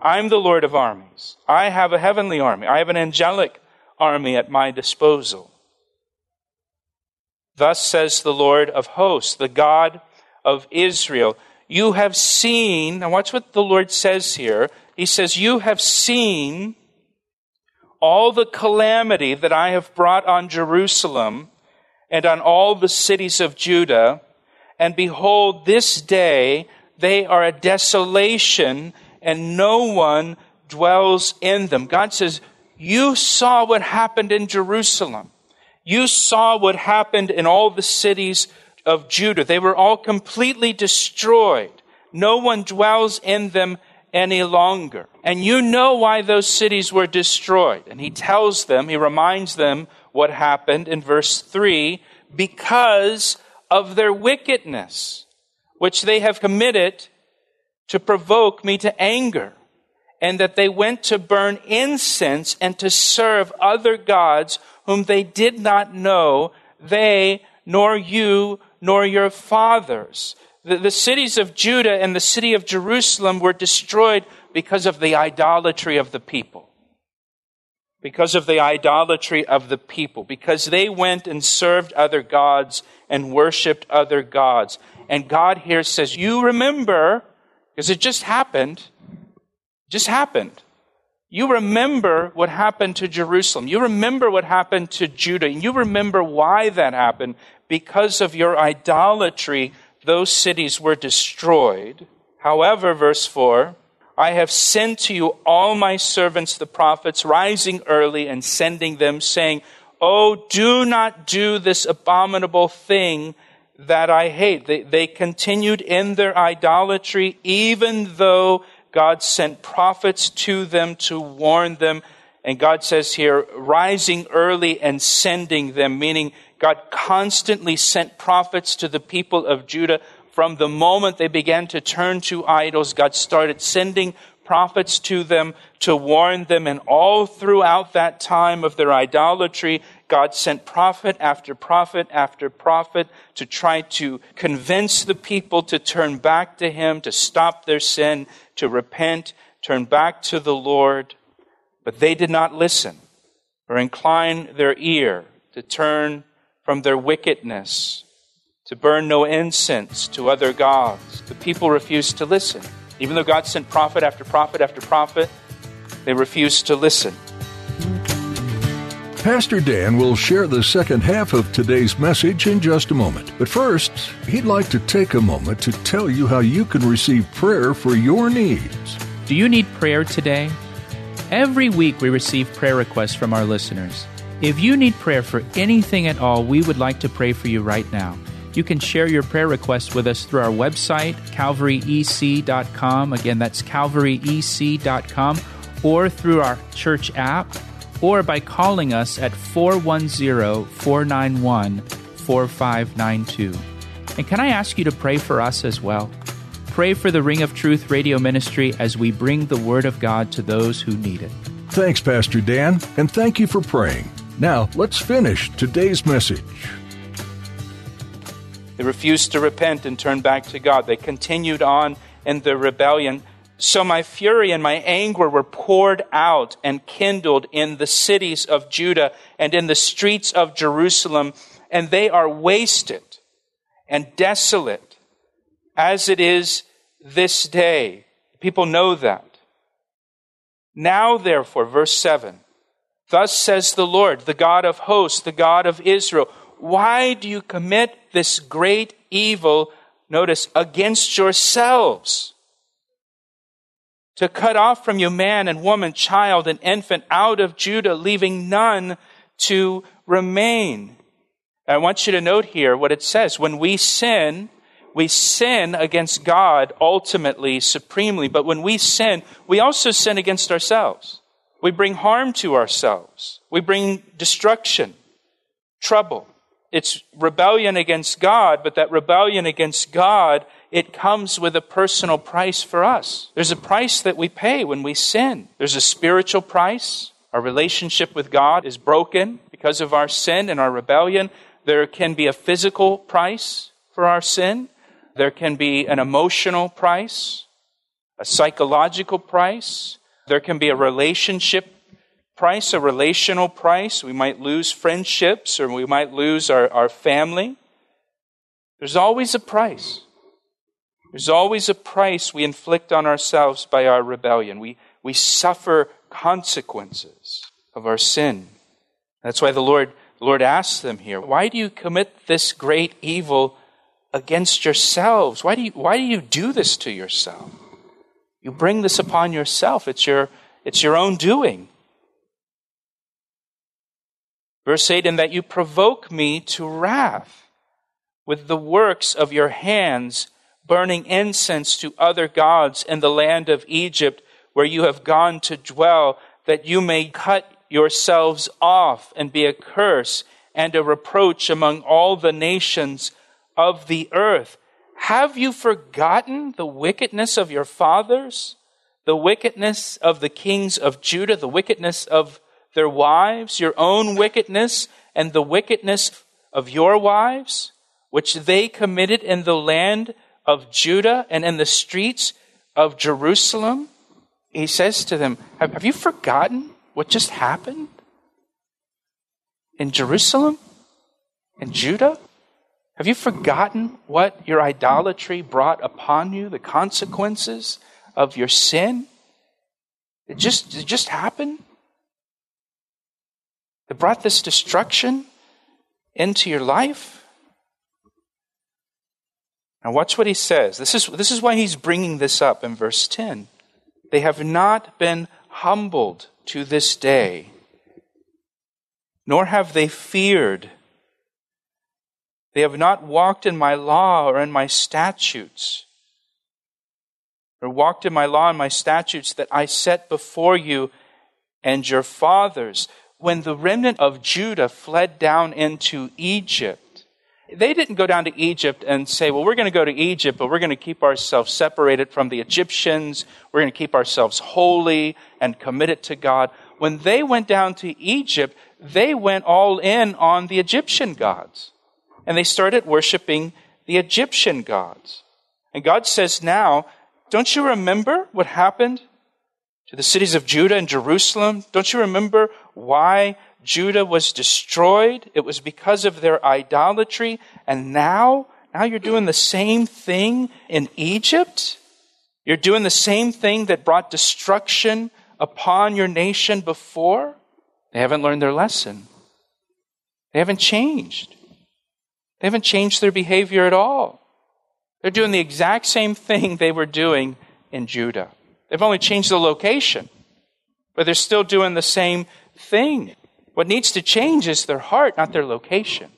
I'm 0.00 0.28
the 0.28 0.40
Lord 0.40 0.64
of 0.64 0.74
armies. 0.74 1.36
I 1.46 1.68
have 1.68 1.92
a 1.92 1.98
heavenly 1.98 2.40
army. 2.40 2.66
I 2.66 2.78
have 2.78 2.88
an 2.88 2.96
angelic 2.96 3.60
army 3.98 4.36
at 4.36 4.50
my 4.50 4.72
disposal. 4.72 5.50
Thus 7.56 7.84
says 7.84 8.22
the 8.22 8.32
Lord 8.32 8.70
of 8.70 8.86
hosts, 8.86 9.34
the 9.36 9.48
God 9.48 10.00
of 10.44 10.66
Israel. 10.70 11.36
You 11.68 11.92
have 11.92 12.16
seen, 12.16 12.98
now 12.98 13.10
watch 13.10 13.32
what 13.32 13.52
the 13.52 13.62
Lord 13.62 13.90
says 13.90 14.34
here. 14.34 14.68
He 14.96 15.06
says, 15.06 15.36
You 15.36 15.60
have 15.60 15.80
seen 15.80 16.74
all 18.02 18.32
the 18.32 18.44
calamity 18.44 19.32
that 19.32 19.52
I 19.52 19.70
have 19.70 19.94
brought 19.94 20.26
on 20.26 20.48
Jerusalem 20.48 21.48
and 22.10 22.26
on 22.26 22.40
all 22.40 22.74
the 22.74 22.88
cities 22.88 23.40
of 23.40 23.54
Judah. 23.54 24.20
And 24.76 24.96
behold, 24.96 25.66
this 25.66 26.00
day 26.00 26.68
they 26.98 27.24
are 27.24 27.44
a 27.44 27.52
desolation 27.52 28.92
and 29.22 29.56
no 29.56 29.84
one 29.84 30.36
dwells 30.68 31.34
in 31.40 31.68
them. 31.68 31.86
God 31.86 32.12
says, 32.12 32.40
You 32.76 33.14
saw 33.14 33.64
what 33.64 33.82
happened 33.82 34.32
in 34.32 34.48
Jerusalem. 34.48 35.30
You 35.84 36.08
saw 36.08 36.58
what 36.58 36.74
happened 36.74 37.30
in 37.30 37.46
all 37.46 37.70
the 37.70 37.82
cities 37.82 38.48
of 38.84 39.08
Judah. 39.08 39.44
They 39.44 39.60
were 39.60 39.76
all 39.76 39.96
completely 39.96 40.72
destroyed. 40.72 41.82
No 42.12 42.38
one 42.38 42.64
dwells 42.64 43.20
in 43.22 43.50
them 43.50 43.78
any 44.12 44.42
longer. 44.42 45.08
And 45.22 45.44
you 45.44 45.62
know 45.62 45.94
why 45.94 46.22
those 46.22 46.48
cities 46.48 46.92
were 46.92 47.06
destroyed. 47.06 47.84
And 47.86 48.00
he 48.00 48.10
tells 48.10 48.64
them, 48.64 48.88
he 48.88 48.96
reminds 48.96 49.56
them 49.56 49.86
what 50.10 50.30
happened 50.30 50.88
in 50.88 51.00
verse 51.00 51.40
3 51.40 52.02
because 52.34 53.36
of 53.70 53.94
their 53.94 54.12
wickedness, 54.12 55.26
which 55.78 56.02
they 56.02 56.20
have 56.20 56.40
committed 56.40 57.08
to 57.88 58.00
provoke 58.00 58.64
me 58.64 58.78
to 58.78 59.00
anger, 59.00 59.52
and 60.20 60.40
that 60.40 60.56
they 60.56 60.68
went 60.68 61.02
to 61.04 61.18
burn 61.18 61.58
incense 61.66 62.56
and 62.60 62.78
to 62.78 62.90
serve 62.90 63.52
other 63.60 63.96
gods 63.96 64.58
whom 64.86 65.04
they 65.04 65.22
did 65.22 65.58
not 65.58 65.94
know, 65.94 66.52
they, 66.80 67.42
nor 67.66 67.96
you, 67.96 68.58
nor 68.80 69.06
your 69.06 69.30
fathers. 69.30 70.36
The, 70.64 70.76
the 70.76 70.90
cities 70.90 71.38
of 71.38 71.54
Judah 71.54 72.00
and 72.00 72.14
the 72.14 72.20
city 72.20 72.54
of 72.54 72.64
Jerusalem 72.64 73.40
were 73.40 73.52
destroyed 73.52 74.24
because 74.52 74.86
of 74.86 75.00
the 75.00 75.14
idolatry 75.14 75.96
of 75.96 76.10
the 76.10 76.20
people. 76.20 76.68
Because 78.02 78.34
of 78.34 78.46
the 78.46 78.58
idolatry 78.58 79.46
of 79.46 79.68
the 79.68 79.78
people. 79.78 80.24
Because 80.24 80.66
they 80.66 80.88
went 80.88 81.26
and 81.26 81.44
served 81.44 81.92
other 81.92 82.22
gods 82.22 82.82
and 83.08 83.32
worshiped 83.32 83.86
other 83.88 84.22
gods. 84.22 84.78
And 85.08 85.28
God 85.28 85.58
here 85.58 85.82
says, 85.82 86.16
You 86.16 86.42
remember, 86.44 87.22
because 87.74 87.90
it 87.90 88.00
just 88.00 88.24
happened, 88.24 88.88
just 89.88 90.06
happened. 90.06 90.62
You 91.28 91.52
remember 91.52 92.30
what 92.34 92.50
happened 92.50 92.96
to 92.96 93.08
Jerusalem. 93.08 93.66
You 93.66 93.80
remember 93.80 94.30
what 94.30 94.44
happened 94.44 94.90
to 94.92 95.08
Judah. 95.08 95.46
And 95.46 95.62
you 95.62 95.72
remember 95.72 96.22
why 96.22 96.68
that 96.68 96.92
happened. 96.92 97.36
Because 97.68 98.20
of 98.20 98.34
your 98.34 98.58
idolatry, 98.58 99.72
those 100.04 100.30
cities 100.30 100.78
were 100.78 100.94
destroyed. 100.94 102.06
However, 102.38 102.92
verse 102.92 103.24
4, 103.26 103.76
I 104.16 104.32
have 104.32 104.50
sent 104.50 104.98
to 105.00 105.14
you 105.14 105.28
all 105.46 105.74
my 105.74 105.96
servants, 105.96 106.58
the 106.58 106.66
prophets, 106.66 107.24
rising 107.24 107.82
early 107.86 108.28
and 108.28 108.44
sending 108.44 108.96
them, 108.96 109.20
saying, 109.20 109.62
Oh, 110.00 110.46
do 110.50 110.84
not 110.84 111.26
do 111.26 111.58
this 111.58 111.86
abominable 111.86 112.68
thing 112.68 113.34
that 113.78 114.10
I 114.10 114.28
hate. 114.28 114.66
They, 114.66 114.82
they 114.82 115.06
continued 115.06 115.80
in 115.80 116.16
their 116.16 116.36
idolatry, 116.36 117.38
even 117.44 118.16
though 118.16 118.64
God 118.90 119.22
sent 119.22 119.62
prophets 119.62 120.28
to 120.30 120.64
them 120.64 120.96
to 120.96 121.20
warn 121.20 121.76
them. 121.76 122.02
And 122.44 122.58
God 122.58 122.82
says 122.84 123.14
here, 123.14 123.46
rising 123.54 124.26
early 124.30 124.80
and 124.80 125.00
sending 125.00 125.74
them, 125.74 125.98
meaning 125.98 126.32
God 126.58 126.78
constantly 126.90 127.76
sent 127.76 128.18
prophets 128.18 128.76
to 128.76 128.88
the 128.88 129.00
people 129.00 129.46
of 129.46 129.66
Judah. 129.66 130.00
From 130.32 130.56
the 130.56 130.68
moment 130.68 131.18
they 131.18 131.28
began 131.28 131.66
to 131.68 131.80
turn 131.80 132.22
to 132.22 132.46
idols, 132.46 132.94
God 132.94 133.14
started 133.14 133.60
sending 133.60 134.14
prophets 134.44 134.98
to 134.98 135.24
them 135.24 135.54
to 135.80 135.94
warn 135.94 136.44
them. 136.44 136.66
And 136.66 136.80
all 136.86 137.26
throughout 137.26 137.92
that 137.92 138.18
time 138.18 138.64
of 138.64 138.76
their 138.76 138.92
idolatry, 138.92 139.82
God 140.08 140.34
sent 140.34 140.64
prophet 140.64 141.16
after 141.20 141.54
prophet 141.54 142.08
after 142.10 142.50
prophet 142.50 143.08
to 143.34 143.46
try 143.46 143.82
to 143.82 144.20
convince 144.34 145.04
the 145.04 145.14
people 145.14 145.62
to 145.64 145.78
turn 145.78 146.18
back 146.18 146.58
to 146.58 146.70
Him, 146.70 147.00
to 147.02 147.12
stop 147.12 147.66
their 147.66 147.80
sin, 147.80 148.26
to 148.56 148.68
repent, 148.68 149.34
turn 149.60 149.84
back 149.84 150.22
to 150.22 150.40
the 150.40 150.54
Lord. 150.54 151.14
But 151.84 152.00
they 152.00 152.14
did 152.14 152.30
not 152.30 152.54
listen 152.54 152.98
or 153.68 153.76
incline 153.76 154.48
their 154.56 154.74
ear 154.78 155.24
to 155.52 155.62
turn 155.62 156.24
from 156.62 156.82
their 156.82 156.96
wickedness, 156.96 158.04
to 158.72 158.76
burn 158.76 159.06
no 159.06 159.26
incense 159.26 160.08
to 160.08 160.30
other 160.30 160.50
gods. 160.54 161.20
The 161.26 161.34
people 161.34 161.70
refused 161.70 162.16
to 162.16 162.24
listen. 162.24 162.62
Even 163.00 163.14
though 163.14 163.22
God 163.22 163.44
sent 163.44 163.68
prophet 163.68 164.02
after 164.02 164.24
prophet 164.24 164.62
after 164.62 164.80
prophet, 164.80 165.28
they 166.06 166.14
refused 166.14 166.68
to 166.68 166.74
listen. 166.74 167.14
Pastor 169.22 169.60
Dan 169.60 169.98
will 169.98 170.16
share 170.16 170.46
the 170.46 170.62
second 170.62 171.02
half 171.02 171.34
of 171.34 171.52
today's 171.52 171.98
message 171.98 172.46
in 172.46 172.60
just 172.60 172.90
a 172.90 172.94
moment. 172.94 173.30
But 173.38 173.46
first, 173.46 173.92
he'd 174.26 174.46
like 174.46 174.70
to 174.70 174.78
take 174.78 175.12
a 175.12 175.20
moment 175.20 175.60
to 175.64 175.72
tell 175.84 176.08
you 176.08 176.26
how 176.26 176.38
you 176.38 176.64
can 176.64 176.88
receive 176.88 177.30
prayer 177.34 177.74
for 177.74 177.94
your 177.94 178.30
needs. 178.30 178.96
Do 179.26 179.34
you 179.34 179.50
need 179.50 179.66
prayer 179.74 180.02
today? 180.02 180.50
Every 181.30 181.68
week 181.68 182.00
we 182.00 182.08
receive 182.08 182.50
prayer 182.54 182.76
requests 182.76 183.14
from 183.14 183.34
our 183.34 183.44
listeners. 183.44 184.06
If 184.40 184.60
you 184.60 184.78
need 184.78 184.94
prayer 184.94 185.22
for 185.22 185.42
anything 185.56 186.06
at 186.06 186.18
all, 186.20 186.42
we 186.42 186.62
would 186.62 186.78
like 186.78 187.00
to 187.00 187.10
pray 187.10 187.34
for 187.34 187.48
you 187.48 187.60
right 187.60 187.90
now. 187.92 188.16
You 188.54 188.64
can 188.64 188.78
share 188.78 189.08
your 189.08 189.22
prayer 189.22 189.48
requests 189.48 189.94
with 189.94 190.06
us 190.06 190.24
through 190.24 190.40
our 190.40 190.50
website, 190.50 191.14
calvaryec.com. 191.30 193.12
Again, 193.12 193.38
that's 193.38 193.62
calvaryec.com, 193.62 195.40
or 195.82 196.08
through 196.08 196.40
our 196.42 196.58
church 196.74 197.10
app 197.14 197.56
or 198.02 198.22
by 198.22 198.40
calling 198.40 198.92
us 198.92 199.18
at 199.18 199.32
410 199.32 200.66
491 200.66 201.80
4592. 201.80 203.52
And 204.18 204.26
can 204.26 204.40
I 204.40 204.48
ask 204.48 204.76
you 204.76 204.84
to 204.84 204.92
pray 204.92 205.16
for 205.16 205.40
us 205.40 205.64
as 205.64 205.80
well? 205.80 206.10
Pray 206.66 206.92
for 206.94 207.10
the 207.10 207.22
Ring 207.22 207.42
of 207.42 207.54
Truth 207.54 207.90
radio 207.90 208.18
ministry 208.18 208.74
as 208.78 208.98
we 208.98 209.10
bring 209.10 209.46
the 209.46 209.56
Word 209.56 209.84
of 209.84 209.98
God 210.00 210.32
to 210.32 210.42
those 210.42 210.80
who 210.80 210.96
need 210.96 211.22
it. 211.22 211.30
Thanks, 211.68 212.00
Pastor 212.00 212.40
Dan, 212.40 212.80
and 212.96 213.10
thank 213.10 213.38
you 213.38 213.46
for 213.46 213.62
praying. 213.62 214.10
Now, 214.38 214.68
let's 214.74 214.98
finish 214.98 215.50
today's 215.56 216.04
message. 216.04 216.42
They 218.82 218.86
refused 218.86 219.30
to 219.30 219.38
repent 219.38 219.86
and 219.86 219.96
turn 219.96 220.22
back 220.22 220.42
to 220.46 220.58
God. 220.58 220.88
They 220.88 220.96
continued 220.96 221.62
on 221.62 221.94
in 222.26 222.40
their 222.40 222.56
rebellion. 222.56 223.22
So 223.56 223.84
my 223.84 224.02
fury 224.02 224.50
and 224.50 224.60
my 224.60 224.72
anger 224.72 225.28
were 225.28 225.44
poured 225.44 226.02
out 226.12 226.56
and 226.64 226.84
kindled 226.84 227.46
in 227.52 227.76
the 227.76 227.86
cities 227.86 228.44
of 228.44 228.68
Judah 228.68 229.12
and 229.38 229.54
in 229.54 229.68
the 229.68 229.76
streets 229.76 230.32
of 230.32 230.56
Jerusalem, 230.56 231.32
and 231.70 231.90
they 231.90 232.10
are 232.10 232.28
wasted 232.28 233.04
and 233.86 234.16
desolate 234.16 234.96
as 235.76 236.08
it 236.08 236.18
is 236.18 236.64
this 237.00 237.44
day. 237.46 238.04
People 238.40 238.66
know 238.66 238.96
that. 238.96 239.38
Now, 240.74 241.18
therefore, 241.18 241.66
verse 241.66 241.92
7 241.92 242.40
Thus 243.10 243.32
says 243.32 243.74
the 243.74 243.86
Lord, 243.86 244.22
the 244.22 244.34
God 244.34 244.64
of 244.64 244.78
hosts, 244.78 245.20
the 245.20 245.30
God 245.30 245.66
of 245.66 245.80
Israel, 245.82 246.28
why 246.62 247.14
do 247.14 247.28
you 247.28 247.42
commit 247.42 247.96
this 248.12 248.40
great 248.40 248.94
evil, 249.10 249.72
notice, 250.08 250.48
against 250.54 251.18
yourselves? 251.18 252.32
to 254.16 254.28
cut 254.28 254.56
off 254.56 254.84
from 254.84 254.98
you 254.98 255.10
man 255.10 255.48
and 255.48 255.62
woman, 255.62 255.92
child 255.92 256.46
and 256.46 256.58
infant 256.62 257.02
out 257.10 257.40
of 257.40 257.56
Judah, 257.56 257.94
leaving 257.94 258.48
none 258.48 258.96
to 259.38 259.82
remain. 260.06 260.96
I 261.66 261.78
want 261.78 262.06
you 262.06 262.12
to 262.12 262.20
note 262.20 262.44
here 262.44 262.76
what 262.76 262.92
it 262.92 263.02
says. 263.02 263.38
When 263.38 263.58
we 263.58 263.76
sin, 263.76 264.50
we 264.94 265.08
sin 265.08 265.74
against 265.74 266.24
God 266.24 266.72
ultimately, 266.80 267.58
supremely, 267.58 268.28
but 268.28 268.44
when 268.44 268.62
we 268.62 268.78
sin, 268.78 269.22
we 269.48 269.60
also 269.60 269.90
sin 269.90 270.18
against 270.18 270.52
ourselves. 270.52 271.20
We 271.62 271.70
bring 271.70 271.94
harm 271.94 272.32
to 272.34 272.54
ourselves. 272.54 273.40
We 273.50 273.60
bring 273.60 274.02
destruction, 274.18 274.94
trouble. 275.80 276.28
It's 276.72 277.02
rebellion 277.18 277.76
against 277.76 278.18
God, 278.18 278.60
but 278.64 278.74
that 278.74 278.90
rebellion 278.90 279.46
against 279.46 279.92
God 279.92 280.46
it 280.72 280.94
comes 280.94 281.38
with 281.38 281.54
a 281.54 281.60
personal 281.60 282.16
price 282.16 282.62
for 282.62 282.82
us. 282.82 283.30
There's 283.34 283.50
a 283.50 283.56
price 283.56 284.00
that 284.00 284.16
we 284.16 284.30
pay 284.30 284.64
when 284.64 284.82
we 284.82 284.94
sin. 284.94 285.48
There's 285.58 285.76
a 285.76 285.82
spiritual 285.82 286.40
price. 286.40 287.12
Our 287.34 287.42
relationship 287.42 288.14
with 288.14 288.30
God 288.30 288.64
is 288.64 288.78
broken 288.78 289.38
because 289.50 289.82
of 289.82 289.92
our 289.92 290.08
sin 290.08 290.48
and 290.48 290.58
our 290.58 290.70
rebellion. 290.70 291.28
There 291.66 291.86
can 291.86 292.14
be 292.14 292.26
a 292.26 292.32
physical 292.32 292.96
price 292.96 293.72
for 293.94 294.06
our 294.06 294.22
sin. 294.22 294.70
There 295.14 295.30
can 295.30 295.56
be 295.56 295.86
an 295.86 295.98
emotional 295.98 296.70
price. 296.70 297.44
a 298.18 298.24
psychological 298.24 299.18
price. 299.18 299.98
There 300.28 300.40
can 300.40 300.58
be 300.58 300.68
a 300.68 300.76
relationship 300.76 301.66
price, 302.36 302.72
a 302.72 302.80
relational 302.80 303.48
price. 303.48 304.02
We 304.02 304.12
might 304.12 304.40
lose 304.40 304.72
friendships 304.72 305.60
or 305.60 305.70
we 305.70 305.86
might 305.86 306.12
lose 306.12 306.50
our, 306.50 306.72
our 306.72 306.88
family. 306.88 307.56
There's 308.78 308.96
always 308.96 309.34
a 309.34 309.40
price. 309.40 310.00
There's 311.12 311.28
always 311.28 311.68
a 311.68 311.74
price 311.74 312.32
we 312.32 312.42
inflict 312.42 312.92
on 312.92 313.06
ourselves 313.06 313.66
by 313.66 313.86
our 313.86 314.02
rebellion. 314.02 314.58
We, 314.60 314.78
we 315.02 315.12
suffer 315.12 315.88
consequences 316.10 317.42
of 317.74 317.86
our 317.86 317.98
sin. 317.98 318.48
That's 319.22 319.42
why 319.42 319.52
the 319.52 319.62
Lord, 319.62 319.92
the 320.18 320.24
Lord 320.24 320.42
asks 320.42 320.80
them 320.80 320.98
here, 320.98 321.20
why 321.20 321.48
do 321.48 321.58
you 321.58 321.70
commit 321.70 322.26
this 322.26 322.52
great 322.52 322.94
evil 323.02 323.56
against 324.14 324.64
yourselves? 324.64 325.44
Why 325.44 325.54
do 325.54 325.62
you, 325.62 325.70
why 325.72 325.96
do 325.96 326.02
you 326.02 326.20
do 326.20 326.52
this 326.52 326.76
to 326.78 326.90
yourself? 326.90 327.50
You 328.40 328.50
bring 328.50 328.82
this 328.82 328.98
upon 328.98 329.32
yourself. 329.32 329.86
It's 329.86 330.06
your, 330.06 330.28
it's 330.64 330.82
your 330.82 330.96
own 330.96 331.16
doing. 331.16 331.68
Verse 334.64 334.90
8, 334.90 335.06
and 335.06 335.18
that 335.18 335.32
you 335.32 335.42
provoke 335.42 336.10
me 336.10 336.40
to 336.40 336.68
wrath 336.68 337.44
with 338.24 338.46
the 338.46 338.56
works 338.56 339.14
of 339.14 339.32
your 339.32 339.48
hands, 339.48 340.28
burning 340.64 341.04
incense 341.06 341.76
to 341.78 341.94
other 341.98 342.28
gods 342.28 342.84
in 342.84 343.00
the 343.00 343.10
land 343.10 343.48
of 343.48 343.64
Egypt, 343.66 344.22
where 344.52 344.66
you 344.66 344.84
have 344.84 345.02
gone 345.02 345.40
to 345.40 345.56
dwell, 345.56 346.18
that 346.46 346.66
you 346.66 346.80
may 346.80 347.06
cut 347.06 347.50
yourselves 347.68 348.48
off 348.60 349.12
and 349.16 349.32
be 349.32 349.46
a 349.46 349.52
curse 349.52 350.24
and 350.54 350.74
a 350.74 350.82
reproach 350.82 351.50
among 351.50 351.80
all 351.80 352.16
the 352.16 352.32
nations 352.32 353.10
of 353.56 353.88
the 353.88 354.08
earth. 354.12 354.58
Have 354.96 355.36
you 355.36 355.52
forgotten 355.52 356.54
the 356.56 356.66
wickedness 356.66 357.36
of 357.36 357.50
your 357.50 357.64
fathers, 357.64 358.56
the 359.04 359.16
wickedness 359.16 359.96
of 359.96 360.20
the 360.20 360.28
kings 360.28 360.78
of 360.78 361.00
Judah, 361.00 361.36
the 361.36 361.48
wickedness 361.48 362.04
of 362.06 362.40
their 362.74 362.88
wives, 362.88 363.60
your 363.60 363.74
own 363.76 364.16
wickedness, 364.16 364.88
and 365.14 365.32
the 365.32 365.42
wickedness 365.42 366.24
of 366.52 366.70
your 366.70 366.98
wives, 366.98 367.72
which 368.10 368.34
they 368.34 368.68
committed 368.68 369.22
in 369.22 369.44
the 369.44 369.56
land 369.56 370.14
of 370.46 370.70
Judah 370.70 371.26
and 371.30 371.44
in 371.44 371.56
the 371.56 371.66
streets 371.66 372.32
of 372.76 372.96
Jerusalem? 372.96 373.88
He 374.50 374.66
says 374.66 375.04
to 375.06 375.16
them, 375.16 375.38
Have 375.58 375.84
you 375.84 375.92
forgotten 375.92 376.70
what 376.94 377.08
just 377.08 377.30
happened 377.30 377.88
in 379.78 379.90
Jerusalem 379.90 380.58
and 381.60 381.72
Judah? 381.72 382.18
Have 382.96 383.06
you 383.06 383.14
forgotten 383.14 383.98
what 384.06 384.46
your 384.46 384.60
idolatry 384.60 385.40
brought 385.40 385.82
upon 385.82 386.32
you, 386.32 386.48
the 386.48 386.58
consequences 386.58 387.78
of 388.14 388.36
your 388.36 388.48
sin? 388.48 389.06
It 390.28 390.36
just, 390.36 390.74
it 390.74 390.86
just 390.86 391.08
happened. 391.08 391.58
It 393.92 393.98
brought 393.98 394.22
this 394.22 394.40
destruction 394.40 395.26
into 396.14 396.48
your 396.48 396.62
life. 396.62 397.26
Now, 399.84 399.92
watch 399.92 400.16
what 400.16 400.26
he 400.26 400.32
says. 400.32 400.78
This 400.78 400.94
is, 400.94 401.08
this 401.08 401.30
is 401.30 401.42
why 401.42 401.56
he's 401.56 401.76
bringing 401.76 402.16
this 402.16 402.40
up 402.40 402.64
in 402.64 402.74
verse 402.74 403.06
10. 403.06 403.48
They 404.10 404.20
have 404.20 404.42
not 404.42 404.98
been 404.98 405.28
humbled 405.48 406.28
to 406.46 406.64
this 406.64 406.96
day, 406.96 407.50
nor 409.26 409.44
have 409.44 409.74
they 409.74 409.88
feared 409.88 410.70
they 412.54 412.62
have 412.62 412.78
not 412.78 413.02
walked 413.02 413.44
in 413.44 413.58
my 413.58 413.74
law 413.74 414.26
or 414.26 414.40
in 414.40 414.50
my 414.50 414.66
statutes, 414.66 415.84
or 417.60 417.68
walked 417.68 418.06
in 418.06 418.14
my 418.14 418.24
law 418.24 418.48
and 418.48 418.56
my 418.56 418.68
statutes 418.68 419.34
that 419.34 419.48
I 419.50 419.66
set 419.66 420.08
before 420.08 420.56
you 420.56 420.90
and 421.62 421.86
your 421.86 422.02
fathers. 422.02 422.88
When 423.22 423.42
the 423.42 423.56
remnant 423.56 424.00
of 424.00 424.20
Judah 424.20 424.68
fled 424.68 425.20
down 425.20 425.52
into 425.52 426.10
Egypt, 426.16 427.04
they 427.54 427.72
didn't 427.72 427.94
go 427.94 428.04
down 428.04 428.24
to 428.24 428.36
Egypt 428.36 428.82
and 428.84 429.08
say, 429.08 429.30
well, 429.30 429.44
we're 429.44 429.54
going 429.54 429.70
to 429.70 429.70
go 429.70 429.84
to 429.84 429.92
Egypt, 429.92 430.36
but 430.36 430.50
we're 430.50 430.58
going 430.58 430.70
to 430.70 430.76
keep 430.76 431.04
ourselves 431.04 431.52
separated 431.52 432.10
from 432.10 432.30
the 432.30 432.40
Egyptians. 432.40 433.24
We're 433.52 433.60
going 433.60 433.70
to 433.70 433.78
keep 433.78 433.94
ourselves 433.94 434.40
holy 434.40 435.16
and 435.40 435.56
committed 435.56 436.02
to 436.04 436.16
God. 436.16 436.50
When 436.78 436.98
they 436.98 437.22
went 437.22 437.46
down 437.46 437.76
to 437.76 437.96
Egypt, 438.00 438.56
they 438.80 439.14
went 439.14 439.44
all 439.44 439.78
in 439.78 440.16
on 440.16 440.48
the 440.48 440.58
Egyptian 440.58 441.14
gods 441.14 441.70
and 442.26 442.36
they 442.36 442.42
started 442.42 442.86
worshiping 442.86 443.52
the 443.86 443.98
Egyptian 443.98 444.62
gods. 444.62 445.22
And 445.72 445.84
God 445.84 446.08
says 446.08 446.42
now, 446.42 446.86
don't 447.30 447.54
you 447.54 447.68
remember 447.68 448.26
what 448.32 448.46
happened 448.46 449.00
to 449.86 449.96
the 449.96 450.02
cities 450.02 450.34
of 450.34 450.46
Judah 450.46 450.76
and 450.76 450.88
Jerusalem? 450.88 451.64
Don't 451.70 451.92
you 451.92 452.00
remember 452.00 452.48
why 452.74 453.36
Judah 453.62 454.04
was 454.04 454.32
destroyed? 454.32 455.30
It 455.34 455.44
was 455.44 455.60
because 455.60 456.04
of 456.04 456.20
their 456.20 456.44
idolatry. 456.44 457.38
And 457.66 457.92
now, 457.92 458.46
now 458.74 458.84
you're 458.84 458.98
doing 458.98 459.26
the 459.26 459.32
same 459.32 459.86
thing 459.86 460.48
in 460.68 460.88
Egypt? 460.96 461.78
You're 462.44 462.56
doing 462.56 462.82
the 462.82 462.90
same 462.90 463.32
thing 463.32 463.66
that 463.66 463.84
brought 463.84 464.10
destruction 464.10 465.10
upon 465.38 465.96
your 465.96 466.08
nation 466.08 466.60
before? 466.60 467.36
They 467.92 468.00
haven't 468.00 468.22
learned 468.22 468.42
their 468.42 468.52
lesson. 468.52 469.06
They 470.32 470.38
haven't 470.38 470.60
changed. 470.60 471.34
They 472.40 472.46
haven't 472.46 472.64
changed 472.64 473.00
their 473.00 473.12
behavior 473.12 473.66
at 473.66 473.72
all. 473.72 474.20
They're 475.02 475.10
doing 475.10 475.30
the 475.30 475.38
exact 475.38 475.86
same 475.86 476.14
thing 476.14 476.56
they 476.56 476.72
were 476.72 476.86
doing 476.86 477.36
in 477.70 477.86
Judah. 477.86 478.30
They've 478.68 478.82
only 478.82 478.98
changed 478.98 479.30
the 479.30 479.38
location, 479.38 480.08
but 480.94 481.04
they're 481.04 481.14
still 481.14 481.44
doing 481.44 481.74
the 481.74 481.82
same 481.82 482.26
thing. 482.62 483.14
What 483.54 483.68
needs 483.68 483.92
to 483.92 484.02
change 484.02 484.48
is 484.48 484.64
their 484.64 484.78
heart, 484.78 485.16
not 485.16 485.32
their 485.32 485.44
location. 485.44 486.10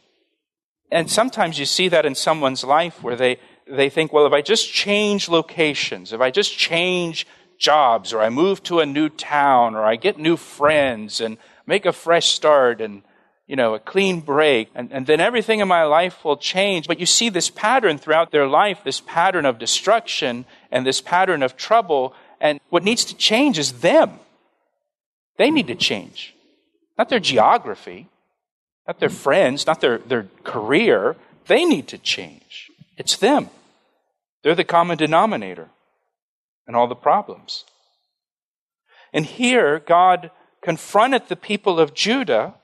And 0.90 1.10
sometimes 1.10 1.58
you 1.58 1.64
see 1.64 1.88
that 1.88 2.06
in 2.06 2.14
someone's 2.14 2.62
life 2.62 3.02
where 3.02 3.16
they, 3.16 3.38
they 3.66 3.90
think, 3.90 4.12
well, 4.12 4.26
if 4.26 4.32
I 4.32 4.42
just 4.42 4.72
change 4.72 5.28
locations, 5.28 6.12
if 6.12 6.20
I 6.20 6.30
just 6.30 6.56
change 6.56 7.26
jobs, 7.58 8.12
or 8.12 8.20
I 8.20 8.30
move 8.30 8.62
to 8.64 8.80
a 8.80 8.86
new 8.86 9.08
town, 9.08 9.74
or 9.74 9.84
I 9.84 9.96
get 9.96 10.18
new 10.18 10.36
friends 10.36 11.20
and 11.20 11.38
make 11.66 11.86
a 11.86 11.92
fresh 11.92 12.28
start 12.28 12.80
and 12.80 13.02
you 13.46 13.56
know, 13.56 13.74
a 13.74 13.78
clean 13.78 14.20
break, 14.20 14.70
and, 14.74 14.90
and 14.90 15.06
then 15.06 15.20
everything 15.20 15.60
in 15.60 15.68
my 15.68 15.84
life 15.84 16.24
will 16.24 16.36
change. 16.36 16.86
But 16.86 16.98
you 16.98 17.06
see 17.06 17.28
this 17.28 17.50
pattern 17.50 17.98
throughout 17.98 18.30
their 18.30 18.46
life, 18.46 18.80
this 18.84 19.00
pattern 19.00 19.44
of 19.44 19.58
destruction 19.58 20.46
and 20.70 20.86
this 20.86 21.00
pattern 21.02 21.42
of 21.42 21.56
trouble. 21.56 22.14
And 22.40 22.58
what 22.70 22.84
needs 22.84 23.04
to 23.06 23.16
change 23.16 23.58
is 23.58 23.80
them. 23.80 24.18
They 25.36 25.50
need 25.50 25.66
to 25.66 25.74
change. 25.74 26.33
Not 26.96 27.08
their 27.08 27.20
geography, 27.20 28.08
not 28.86 29.00
their 29.00 29.08
friends, 29.08 29.66
not 29.66 29.80
their, 29.80 29.98
their 29.98 30.28
career. 30.44 31.16
They 31.46 31.64
need 31.64 31.88
to 31.88 31.98
change. 31.98 32.70
It's 32.96 33.16
them. 33.16 33.50
They're 34.42 34.54
the 34.54 34.64
common 34.64 34.98
denominator 34.98 35.70
in 36.68 36.74
all 36.74 36.86
the 36.86 36.94
problems. 36.94 37.64
And 39.12 39.24
here, 39.24 39.78
God 39.78 40.30
confronted 40.62 41.28
the 41.28 41.36
people 41.36 41.78
of 41.78 41.94
Judah 41.94 42.54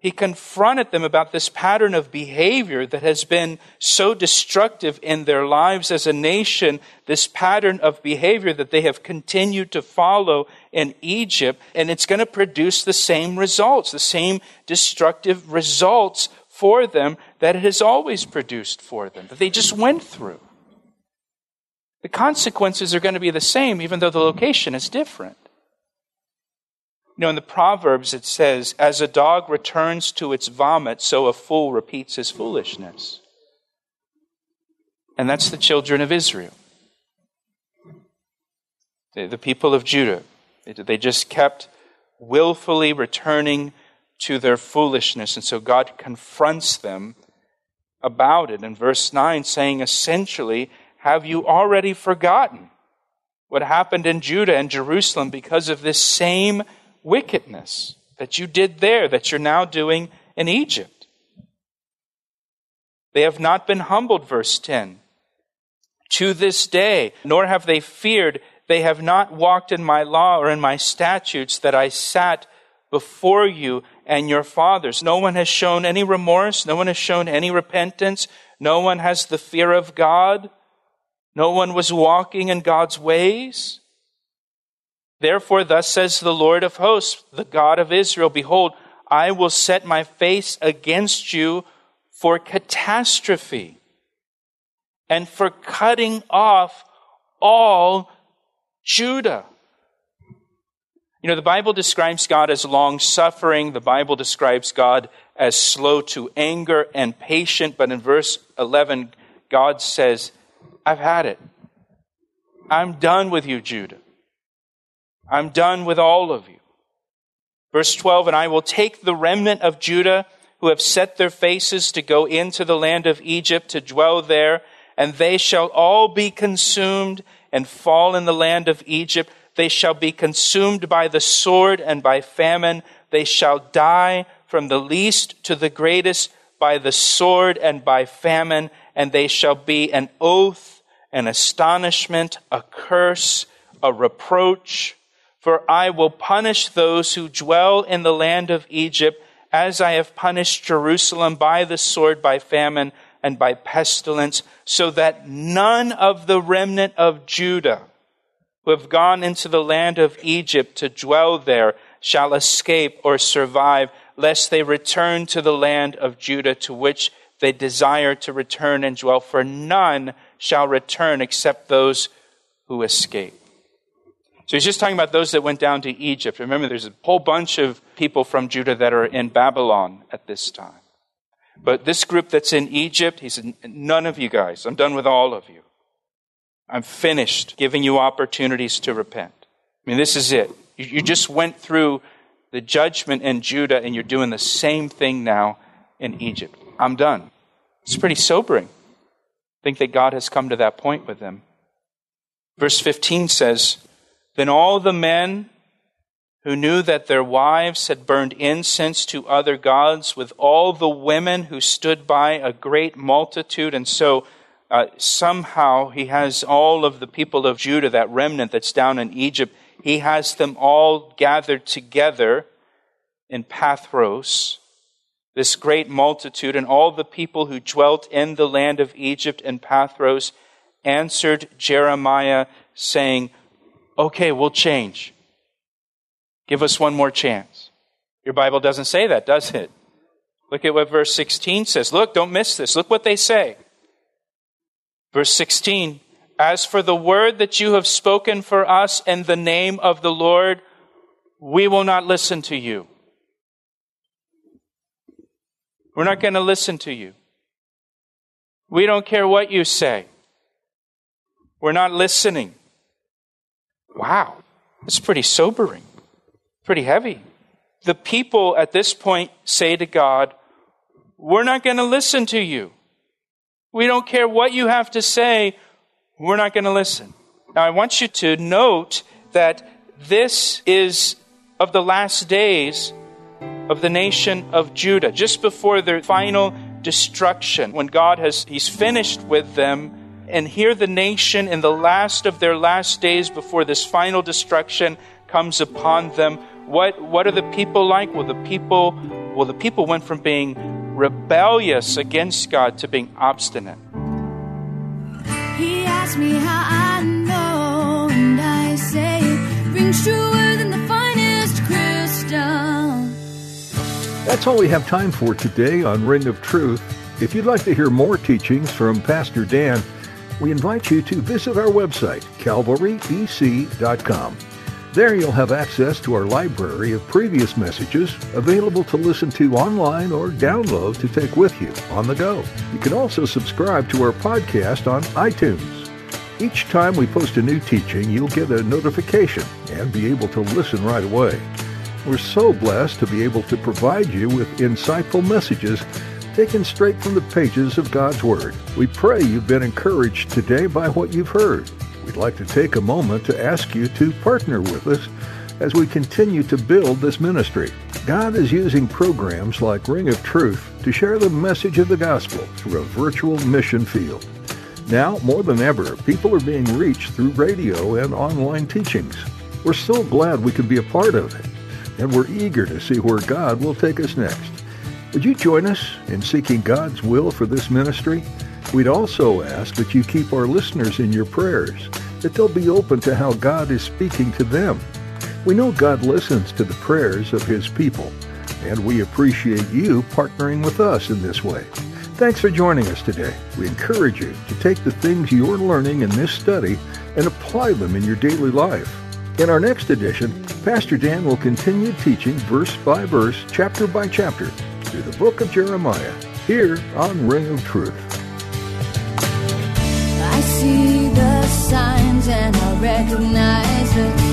he 0.00 0.10
confronted 0.10 0.90
them 0.90 1.04
about 1.04 1.30
this 1.30 1.50
pattern 1.50 1.94
of 1.94 2.10
behavior 2.10 2.86
that 2.86 3.02
has 3.02 3.24
been 3.24 3.58
so 3.78 4.14
destructive 4.14 4.98
in 5.02 5.24
their 5.24 5.46
lives 5.46 5.90
as 5.90 6.06
a 6.06 6.12
nation, 6.12 6.80
this 7.04 7.26
pattern 7.26 7.78
of 7.80 8.02
behavior 8.02 8.54
that 8.54 8.70
they 8.70 8.80
have 8.80 9.02
continued 9.02 9.70
to 9.72 9.82
follow 9.82 10.46
in 10.72 10.94
Egypt, 11.02 11.60
and 11.74 11.90
it's 11.90 12.06
going 12.06 12.18
to 12.18 12.26
produce 12.26 12.82
the 12.82 12.94
same 12.94 13.38
results, 13.38 13.92
the 13.92 13.98
same 13.98 14.40
destructive 14.64 15.52
results 15.52 16.30
for 16.48 16.86
them 16.86 17.18
that 17.40 17.54
it 17.54 17.62
has 17.62 17.82
always 17.82 18.24
produced 18.24 18.80
for 18.80 19.10
them, 19.10 19.26
that 19.28 19.38
they 19.38 19.50
just 19.50 19.74
went 19.74 20.02
through. 20.02 20.40
The 22.02 22.08
consequences 22.08 22.94
are 22.94 23.00
going 23.00 23.14
to 23.14 23.20
be 23.20 23.30
the 23.30 23.40
same, 23.40 23.82
even 23.82 24.00
though 24.00 24.08
the 24.08 24.18
location 24.18 24.74
is 24.74 24.88
different. 24.88 25.36
You 27.16 27.22
know, 27.22 27.28
in 27.28 27.34
the 27.34 27.42
Proverbs 27.42 28.14
it 28.14 28.24
says, 28.24 28.74
As 28.78 29.00
a 29.00 29.08
dog 29.08 29.48
returns 29.48 30.12
to 30.12 30.32
its 30.32 30.48
vomit, 30.48 31.02
so 31.02 31.26
a 31.26 31.32
fool 31.32 31.72
repeats 31.72 32.16
his 32.16 32.30
foolishness. 32.30 33.20
And 35.18 35.28
that's 35.28 35.50
the 35.50 35.58
children 35.58 36.00
of 36.00 36.12
Israel. 36.12 36.54
The, 39.14 39.26
the 39.26 39.38
people 39.38 39.74
of 39.74 39.84
Judah. 39.84 40.22
They, 40.64 40.72
they 40.72 40.96
just 40.96 41.28
kept 41.28 41.68
willfully 42.18 42.92
returning 42.92 43.72
to 44.20 44.38
their 44.38 44.56
foolishness. 44.56 45.36
And 45.36 45.44
so 45.44 45.60
God 45.60 45.92
confronts 45.98 46.76
them 46.76 47.16
about 48.02 48.50
it 48.50 48.62
in 48.62 48.74
verse 48.74 49.12
9, 49.12 49.44
saying 49.44 49.80
essentially, 49.80 50.70
Have 50.98 51.26
you 51.26 51.46
already 51.46 51.92
forgotten 51.92 52.70
what 53.48 53.62
happened 53.62 54.06
in 54.06 54.20
Judah 54.20 54.56
and 54.56 54.70
Jerusalem 54.70 55.28
because 55.28 55.68
of 55.68 55.82
this 55.82 56.00
same 56.00 56.62
wickedness 57.02 57.96
that 58.18 58.38
you 58.38 58.46
did 58.46 58.78
there, 58.78 59.08
that 59.08 59.30
you're 59.30 59.38
now 59.38 59.64
doing 59.64 60.08
in 60.36 60.48
Egypt. 60.48 61.06
They 63.12 63.22
have 63.22 63.40
not 63.40 63.66
been 63.66 63.80
humbled, 63.80 64.28
verse 64.28 64.58
10. 64.58 65.00
To 66.10 66.34
this 66.34 66.66
day, 66.66 67.12
nor 67.24 67.46
have 67.46 67.66
they 67.66 67.80
feared. 67.80 68.40
They 68.68 68.82
have 68.82 69.02
not 69.02 69.32
walked 69.32 69.72
in 69.72 69.82
my 69.82 70.02
law 70.02 70.38
or 70.38 70.50
in 70.50 70.60
my 70.60 70.76
statutes 70.76 71.58
that 71.58 71.74
I 71.74 71.88
sat 71.88 72.46
before 72.90 73.46
you 73.46 73.82
and 74.06 74.28
your 74.28 74.42
fathers. 74.42 75.02
No 75.02 75.18
one 75.18 75.34
has 75.36 75.48
shown 75.48 75.84
any 75.84 76.04
remorse. 76.04 76.66
No 76.66 76.76
one 76.76 76.88
has 76.88 76.96
shown 76.96 77.28
any 77.28 77.50
repentance. 77.50 78.28
No 78.58 78.80
one 78.80 78.98
has 78.98 79.26
the 79.26 79.38
fear 79.38 79.72
of 79.72 79.94
God. 79.94 80.50
No 81.34 81.52
one 81.52 81.74
was 81.74 81.92
walking 81.92 82.48
in 82.48 82.60
God's 82.60 82.98
ways. 82.98 83.80
Therefore, 85.20 85.64
thus 85.64 85.88
says 85.88 86.18
the 86.18 86.34
Lord 86.34 86.64
of 86.64 86.76
hosts, 86.76 87.24
the 87.32 87.44
God 87.44 87.78
of 87.78 87.92
Israel, 87.92 88.30
Behold, 88.30 88.72
I 89.06 89.32
will 89.32 89.50
set 89.50 89.84
my 89.84 90.02
face 90.04 90.56
against 90.62 91.32
you 91.32 91.64
for 92.10 92.38
catastrophe 92.38 93.78
and 95.08 95.28
for 95.28 95.50
cutting 95.50 96.22
off 96.30 96.84
all 97.40 98.10
Judah. 98.84 99.44
You 101.22 101.28
know, 101.28 101.36
the 101.36 101.42
Bible 101.42 101.74
describes 101.74 102.26
God 102.26 102.48
as 102.48 102.64
long 102.64 102.98
suffering. 102.98 103.72
The 103.72 103.80
Bible 103.80 104.16
describes 104.16 104.72
God 104.72 105.10
as 105.36 105.54
slow 105.54 106.00
to 106.00 106.30
anger 106.34 106.86
and 106.94 107.18
patient. 107.18 107.76
But 107.76 107.92
in 107.92 108.00
verse 108.00 108.38
11, 108.58 109.12
God 109.50 109.82
says, 109.82 110.32
I've 110.86 110.98
had 110.98 111.26
it. 111.26 111.38
I'm 112.70 112.94
done 112.94 113.28
with 113.28 113.44
you, 113.44 113.60
Judah. 113.60 113.98
I'm 115.30 115.50
done 115.50 115.84
with 115.84 115.98
all 115.98 116.32
of 116.32 116.48
you. 116.48 116.58
Verse 117.72 117.94
12, 117.94 118.26
and 118.26 118.36
I 118.36 118.48
will 118.48 118.62
take 118.62 119.02
the 119.02 119.14
remnant 119.14 119.62
of 119.62 119.78
Judah 119.78 120.26
who 120.58 120.68
have 120.68 120.80
set 120.80 121.16
their 121.16 121.30
faces 121.30 121.92
to 121.92 122.02
go 122.02 122.26
into 122.26 122.64
the 122.64 122.76
land 122.76 123.06
of 123.06 123.20
Egypt 123.22 123.68
to 123.70 123.80
dwell 123.80 124.22
there, 124.22 124.62
and 124.96 125.14
they 125.14 125.38
shall 125.38 125.68
all 125.68 126.08
be 126.08 126.30
consumed 126.30 127.22
and 127.52 127.68
fall 127.68 128.16
in 128.16 128.24
the 128.24 128.34
land 128.34 128.68
of 128.68 128.82
Egypt. 128.86 129.32
They 129.54 129.68
shall 129.68 129.94
be 129.94 130.10
consumed 130.10 130.88
by 130.88 131.06
the 131.06 131.20
sword 131.20 131.80
and 131.80 132.02
by 132.02 132.20
famine. 132.20 132.82
They 133.10 133.24
shall 133.24 133.60
die 133.72 134.26
from 134.46 134.68
the 134.68 134.80
least 134.80 135.42
to 135.44 135.54
the 135.54 135.70
greatest 135.70 136.32
by 136.58 136.76
the 136.78 136.92
sword 136.92 137.56
and 137.56 137.84
by 137.84 138.04
famine, 138.04 138.70
and 138.96 139.12
they 139.12 139.28
shall 139.28 139.54
be 139.54 139.92
an 139.92 140.10
oath, 140.20 140.82
an 141.12 141.28
astonishment, 141.28 142.38
a 142.50 142.62
curse, 142.62 143.46
a 143.82 143.92
reproach 143.92 144.96
for 145.40 145.68
I 145.70 145.90
will 145.90 146.10
punish 146.10 146.68
those 146.68 147.14
who 147.14 147.28
dwell 147.28 147.82
in 147.82 148.02
the 148.02 148.12
land 148.12 148.50
of 148.50 148.66
Egypt 148.68 149.22
as 149.52 149.80
I 149.80 149.92
have 149.92 150.14
punished 150.14 150.64
Jerusalem 150.64 151.34
by 151.34 151.64
the 151.64 151.78
sword, 151.78 152.22
by 152.22 152.38
famine, 152.38 152.92
and 153.22 153.38
by 153.38 153.54
pestilence, 153.54 154.42
so 154.64 154.90
that 154.92 155.28
none 155.28 155.92
of 155.92 156.26
the 156.26 156.40
remnant 156.40 156.94
of 156.96 157.26
Judah 157.26 157.82
who 158.64 158.70
have 158.70 158.88
gone 158.88 159.24
into 159.24 159.48
the 159.48 159.64
land 159.64 159.98
of 159.98 160.18
Egypt 160.22 160.76
to 160.76 160.88
dwell 160.88 161.38
there 161.38 161.74
shall 162.00 162.34
escape 162.34 162.98
or 163.02 163.18
survive, 163.18 163.90
lest 164.16 164.50
they 164.50 164.62
return 164.62 165.26
to 165.26 165.42
the 165.42 165.52
land 165.52 165.96
of 165.96 166.18
Judah 166.18 166.54
to 166.54 166.74
which 166.74 167.10
they 167.40 167.52
desire 167.52 168.14
to 168.14 168.32
return 168.32 168.84
and 168.84 168.96
dwell. 168.96 169.20
For 169.20 169.42
none 169.42 170.14
shall 170.38 170.68
return 170.68 171.20
except 171.20 171.68
those 171.68 172.10
who 172.68 172.82
escape. 172.82 173.39
So 174.50 174.56
he's 174.56 174.64
just 174.64 174.80
talking 174.80 174.96
about 174.96 175.12
those 175.12 175.30
that 175.30 175.44
went 175.44 175.60
down 175.60 175.80
to 175.82 175.96
Egypt. 175.96 176.40
Remember, 176.40 176.66
there's 176.66 176.86
a 176.86 176.92
whole 177.02 177.20
bunch 177.20 177.58
of 177.58 177.80
people 177.94 178.24
from 178.24 178.48
Judah 178.48 178.74
that 178.74 178.92
are 178.92 179.04
in 179.04 179.28
Babylon 179.28 180.02
at 180.10 180.26
this 180.26 180.50
time. 180.50 180.80
But 181.56 181.84
this 181.84 182.04
group 182.04 182.30
that's 182.30 182.52
in 182.52 182.66
Egypt, 182.66 183.20
he 183.20 183.28
said, 183.28 183.54
None 183.62 184.06
of 184.06 184.18
you 184.18 184.28
guys. 184.28 184.66
I'm 184.66 184.74
done 184.74 184.94
with 184.94 185.06
all 185.06 185.34
of 185.34 185.48
you. 185.48 185.60
I'm 186.68 186.82
finished 186.82 187.58
giving 187.58 187.84
you 187.84 187.98
opportunities 187.98 188.80
to 188.80 188.92
repent. 188.92 189.32
I 189.40 189.90
mean, 189.90 189.98
this 189.98 190.16
is 190.16 190.32
it. 190.32 190.50
You, 190.76 191.00
just 191.00 191.28
went 191.28 191.56
through 191.56 192.02
the 192.50 192.60
judgment 192.60 193.22
in 193.22 193.42
Judah, 193.42 193.80
and 193.80 193.94
you're 193.94 194.02
doing 194.02 194.30
the 194.30 194.38
same 194.38 194.88
thing 194.88 195.22
now 195.22 195.58
in 196.00 196.20
Egypt. 196.20 196.60
I'm 196.76 196.96
done. 196.96 197.30
It's 197.84 197.96
pretty 197.96 198.16
sobering. 198.16 198.64
I 198.64 199.62
think 199.62 199.78
that 199.78 199.92
God 199.92 200.12
has 200.12 200.28
come 200.28 200.48
to 200.48 200.56
that 200.56 200.76
point 200.76 201.06
with 201.06 201.20
them. 201.20 201.42
Verse 202.58 202.80
15 202.80 203.28
says, 203.28 203.76
then 204.40 204.48
all 204.48 204.80
the 204.80 204.92
men 204.92 205.50
who 206.44 206.56
knew 206.56 206.80
that 206.80 207.06
their 207.06 207.22
wives 207.22 207.88
had 207.88 208.06
burned 208.06 208.32
incense 208.32 209.04
to 209.04 209.28
other 209.28 209.58
gods, 209.58 210.16
with 210.16 210.32
all 210.38 210.72
the 210.72 210.88
women 210.88 211.44
who 211.44 211.60
stood 211.60 212.06
by, 212.06 212.32
a 212.32 212.50
great 212.50 212.96
multitude. 212.96 213.74
And 213.74 213.86
so 213.86 214.26
uh, 214.70 214.86
somehow 214.96 215.90
he 215.90 216.06
has 216.06 216.42
all 216.42 216.86
of 216.86 216.98
the 216.98 217.06
people 217.06 217.46
of 217.46 217.58
Judah, 217.58 217.90
that 217.90 218.08
remnant 218.08 218.52
that's 218.52 218.72
down 218.72 218.98
in 218.98 219.12
Egypt, 219.12 219.54
he 219.82 219.98
has 219.98 220.34
them 220.36 220.56
all 220.58 221.12
gathered 221.18 221.66
together 221.66 222.46
in 223.28 223.44
Pathros, 223.44 224.56
this 225.34 225.54
great 225.54 225.90
multitude, 225.90 226.56
and 226.56 226.66
all 226.66 226.92
the 226.92 227.04
people 227.04 227.46
who 227.46 227.60
dwelt 227.60 228.08
in 228.10 228.36
the 228.36 228.48
land 228.48 228.80
of 228.80 228.94
Egypt 228.96 229.42
and 229.44 229.60
Pathros 229.60 230.32
answered 230.82 231.46
Jeremiah, 231.58 232.46
saying, 232.74 233.28
okay, 234.00 234.32
we'll 234.32 234.50
change. 234.50 235.14
Give 236.48 236.62
us 236.62 236.80
one 236.80 236.94
more 236.94 237.10
chance. 237.10 237.70
Your 238.24 238.34
Bible 238.34 238.60
doesn't 238.60 238.86
say 238.86 239.06
that, 239.06 239.26
does 239.26 239.52
it? 239.54 239.70
Look 240.50 240.64
at 240.64 240.74
what 240.74 240.90
verse 240.90 241.14
16 241.14 241.66
says. 241.66 241.92
Look, 241.92 242.14
don't 242.14 242.32
miss 242.32 242.56
this. 242.56 242.74
Look 242.74 242.90
what 242.90 243.04
they 243.04 243.16
say. 243.16 243.56
Verse 245.12 245.32
16 245.32 246.00
As 246.38 246.64
for 246.64 246.82
the 246.82 246.96
word 246.96 247.38
that 247.38 247.60
you 247.60 247.74
have 247.74 247.86
spoken 247.86 248.42
for 248.42 248.68
us 248.68 249.02
in 249.06 249.24
the 249.24 249.36
name 249.36 249.78
of 249.80 250.02
the 250.02 250.12
Lord, 250.12 250.60
we 251.40 251.68
will 251.68 251.84
not 251.84 252.06
listen 252.06 252.42
to 252.42 252.56
you. 252.56 252.86
We're 255.94 256.04
not 256.04 256.20
going 256.20 256.34
to 256.34 256.40
listen 256.40 256.78
to 256.78 256.92
you. 256.92 257.14
We 258.68 258.86
don't 258.86 259.06
care 259.06 259.26
what 259.26 259.50
you 259.50 259.64
say. 259.64 260.06
We're 261.60 261.72
not 261.72 261.92
listening. 261.92 262.54
Wow, 263.94 264.42
it's 264.84 265.00
pretty 265.00 265.22
sobering, 265.22 265.82
pretty 266.64 266.82
heavy. 266.82 267.20
The 267.84 267.94
people 267.94 268.56
at 268.56 268.72
this 268.72 268.94
point 268.94 269.30
say 269.44 269.76
to 269.76 269.86
God, 269.86 270.34
We're 271.16 271.44
not 271.44 271.62
going 271.62 271.76
to 271.76 271.84
listen 271.84 272.26
to 272.26 272.40
you. 272.40 272.72
We 273.72 273.86
don't 273.86 274.06
care 274.06 274.28
what 274.28 274.52
you 274.52 274.66
have 274.66 274.90
to 274.92 275.02
say, 275.02 275.56
we're 276.18 276.36
not 276.36 276.52
going 276.52 276.64
to 276.64 276.72
listen. 276.72 277.14
Now, 277.54 277.64
I 277.64 277.70
want 277.70 278.00
you 278.00 278.08
to 278.08 278.36
note 278.36 279.02
that 279.32 279.68
this 280.08 280.62
is 280.66 281.16
of 281.58 281.72
the 281.72 281.82
last 281.82 282.28
days 282.28 282.92
of 283.68 283.80
the 283.80 283.90
nation 283.90 284.48
of 284.52 284.74
Judah, 284.74 285.12
just 285.12 285.42
before 285.42 285.82
their 285.82 286.02
final 286.02 286.54
destruction, 286.82 287.72
when 287.72 287.86
God 287.86 288.18
has 288.18 288.44
He's 288.44 288.68
finished 288.68 289.22
with 289.22 289.54
them 289.54 289.99
and 290.30 290.46
here 290.46 290.74
the 290.74 290.86
nation 290.86 291.48
in 291.48 291.60
the 291.60 291.70
last 291.70 292.26
of 292.26 292.38
their 292.38 292.56
last 292.56 293.00
days 293.00 293.28
before 293.28 293.64
this 293.64 293.84
final 293.84 294.22
destruction 294.22 294.96
comes 295.26 295.60
upon 295.60 296.14
them. 296.16 296.36
What, 296.66 297.02
what 297.02 297.26
are 297.26 297.32
the 297.32 297.48
people 297.50 297.86
like? 297.86 298.14
Well, 298.14 298.26
the 298.26 298.40
people, 298.44 298.92
well, 299.34 299.44
the 299.44 299.54
people 299.54 299.86
went 299.86 300.04
from 300.04 300.20
being 300.20 300.54
rebellious 300.94 301.96
against 301.96 302.50
God 302.50 302.78
to 302.78 302.88
being 302.88 303.12
obstinate. 303.16 303.78
He 305.56 305.84
asked 305.84 306.16
me 306.18 306.32
how 306.32 306.64
I 306.66 307.02
know, 307.02 308.08
and 308.10 308.40
I 308.40 308.76
say 308.76 309.20
it 309.20 309.72
rings 309.72 310.02
truer 310.02 310.56
than 310.56 310.70
the 310.70 310.86
finest 310.86 311.62
crystal. 311.64 312.38
That's 314.26 314.46
all 314.46 314.58
we 314.58 314.68
have 314.68 314.86
time 314.86 315.10
for 315.10 315.34
today 315.34 315.82
on 315.82 316.06
Ring 316.06 316.26
of 316.26 316.40
Truth. 316.40 316.82
If 317.20 317.34
you'd 317.34 317.44
like 317.44 317.64
to 317.64 317.74
hear 317.74 317.90
more 317.90 318.16
teachings 318.16 318.70
from 318.70 319.02
Pastor 319.02 319.44
Dan, 319.44 319.82
we 320.40 320.50
invite 320.50 320.90
you 320.90 321.02
to 321.02 321.16
visit 321.16 321.56
our 321.56 321.68
website, 321.68 322.24
calvarybc.com. 322.38 324.36
There 324.92 325.14
you'll 325.14 325.30
have 325.30 325.52
access 325.52 326.00
to 326.00 326.14
our 326.14 326.24
library 326.24 326.90
of 326.92 327.06
previous 327.06 327.56
messages 327.56 328.12
available 328.34 328.82
to 328.84 328.96
listen 328.96 329.30
to 329.30 329.54
online 329.54 330.10
or 330.10 330.30
download 330.30 330.98
to 330.98 331.08
take 331.08 331.36
with 331.36 331.60
you 331.62 331.72
on 331.94 332.08
the 332.08 332.14
go. 332.16 332.42
You 332.72 332.80
can 332.80 332.92
also 332.92 333.24
subscribe 333.24 333.88
to 333.90 334.02
our 334.02 334.12
podcast 334.12 334.90
on 334.90 335.02
iTunes. 335.14 335.88
Each 336.40 336.64
time 336.64 336.94
we 336.96 337.06
post 337.06 337.36
a 337.36 337.42
new 337.42 337.60
teaching, 337.60 338.10
you'll 338.10 338.28
get 338.28 338.50
a 338.50 338.64
notification 338.64 339.44
and 339.70 339.92
be 339.92 340.06
able 340.10 340.26
to 340.28 340.40
listen 340.40 340.82
right 340.82 341.04
away. 341.04 341.40
We're 342.04 342.18
so 342.18 342.52
blessed 342.52 342.98
to 343.00 343.06
be 343.06 343.22
able 343.22 343.42
to 343.44 343.56
provide 343.58 344.08
you 344.08 344.28
with 344.28 344.48
insightful 344.58 345.24
messages 345.24 345.84
taken 346.34 346.64
straight 346.64 347.00
from 347.02 347.14
the 347.14 347.20
pages 347.22 347.78
of 347.78 347.90
God's 347.90 348.22
Word. 348.22 348.54
We 348.76 348.86
pray 348.86 349.20
you've 349.22 349.46
been 349.46 349.62
encouraged 349.62 350.30
today 350.30 350.66
by 350.66 350.88
what 350.88 351.12
you've 351.12 351.28
heard. 351.28 351.70
We'd 352.04 352.16
like 352.16 352.36
to 352.36 352.44
take 352.44 352.76
a 352.76 352.80
moment 352.80 353.24
to 353.26 353.42
ask 353.42 353.74
you 353.74 353.88
to 353.88 354.12
partner 354.22 354.60
with 354.60 354.86
us 354.86 355.08
as 355.60 355.74
we 355.74 355.86
continue 355.86 356.42
to 356.44 356.56
build 356.56 356.98
this 356.98 357.20
ministry. 357.20 357.70
God 358.06 358.34
is 358.34 358.50
using 358.50 358.88
programs 358.88 359.60
like 359.60 359.88
Ring 359.88 360.08
of 360.08 360.22
Truth 360.22 360.82
to 360.82 360.92
share 360.92 361.18
the 361.18 361.30
message 361.30 361.78
of 361.78 361.88
the 361.88 361.96
gospel 361.96 362.38
through 362.56 362.80
a 362.80 362.84
virtual 362.84 363.38
mission 363.46 363.84
field. 363.84 364.26
Now, 364.88 365.18
more 365.18 365.42
than 365.42 365.60
ever, 365.60 365.96
people 365.96 366.34
are 366.34 366.40
being 366.40 366.64
reached 366.76 367.12
through 367.12 367.30
radio 367.30 367.96
and 367.96 368.14
online 368.14 368.66
teachings. 368.66 369.16
We're 369.64 369.74
so 369.74 370.02
glad 370.02 370.42
we 370.42 370.52
can 370.52 370.66
be 370.66 370.78
a 370.78 370.82
part 370.82 371.14
of 371.14 371.34
it, 371.34 371.46
and 372.00 372.12
we're 372.12 372.26
eager 372.28 372.66
to 372.66 372.80
see 372.80 372.98
where 372.98 373.20
God 373.20 373.62
will 373.62 373.74
take 373.74 374.00
us 374.00 374.16
next. 374.16 374.59
Would 375.12 375.24
you 375.24 375.34
join 375.34 375.66
us 375.66 375.90
in 376.06 376.22
seeking 376.22 376.60
God's 376.60 377.02
will 377.02 377.32
for 377.32 377.44
this 377.44 377.68
ministry? 377.68 378.22
We'd 378.72 378.86
also 378.86 379.42
ask 379.42 379.74
that 379.74 379.92
you 379.92 380.04
keep 380.04 380.32
our 380.32 380.46
listeners 380.46 381.00
in 381.00 381.12
your 381.12 381.24
prayers, 381.24 381.88
that 382.20 382.32
they'll 382.32 382.48
be 382.48 382.68
open 382.68 383.00
to 383.00 383.16
how 383.16 383.32
God 383.32 383.72
is 383.72 383.82
speaking 383.82 384.30
to 384.32 384.44
them. 384.44 384.78
We 385.44 385.54
know 385.54 385.72
God 385.72 386.04
listens 386.04 386.52
to 386.52 386.62
the 386.62 386.74
prayers 386.74 387.32
of 387.32 387.42
his 387.42 387.66
people, 387.66 388.12
and 388.62 388.86
we 388.86 389.00
appreciate 389.00 389.68
you 389.70 390.02
partnering 390.12 390.64
with 390.64 390.78
us 390.78 391.10
in 391.10 391.20
this 391.22 391.42
way. 391.42 391.64
Thanks 392.14 392.38
for 392.38 392.48
joining 392.48 392.86
us 392.86 393.02
today. 393.02 393.34
We 393.58 393.66
encourage 393.66 394.20
you 394.20 394.32
to 394.46 394.60
take 394.60 394.84
the 394.84 394.92
things 394.92 395.32
you're 395.32 395.58
learning 395.58 396.02
in 396.02 396.10
this 396.10 396.30
study 396.30 396.78
and 397.16 397.26
apply 397.26 397.72
them 397.72 397.96
in 397.96 398.04
your 398.04 398.14
daily 398.14 398.52
life. 398.52 398.96
In 399.40 399.50
our 399.50 399.58
next 399.58 399.90
edition, 399.90 400.44
Pastor 400.64 400.96
Dan 400.96 401.24
will 401.24 401.38
continue 401.38 401.92
teaching 401.94 402.34
verse 402.34 402.76
by 402.76 403.06
verse, 403.06 403.44
chapter 403.50 403.88
by 403.88 404.06
chapter, 404.06 404.52
through 404.90 405.02
the 405.02 405.16
book 405.18 405.40
of 405.40 405.52
Jeremiah, 405.52 406.14
here 406.48 406.76
on 406.96 407.28
Ring 407.28 407.46
of 407.48 407.62
Truth. 407.64 407.94
I 410.20 410.40
see 410.40 411.08
the 411.10 411.46
signs 411.46 412.26
and 412.26 412.56
I 412.56 412.80
recognize 412.80 413.94
the 413.94 414.29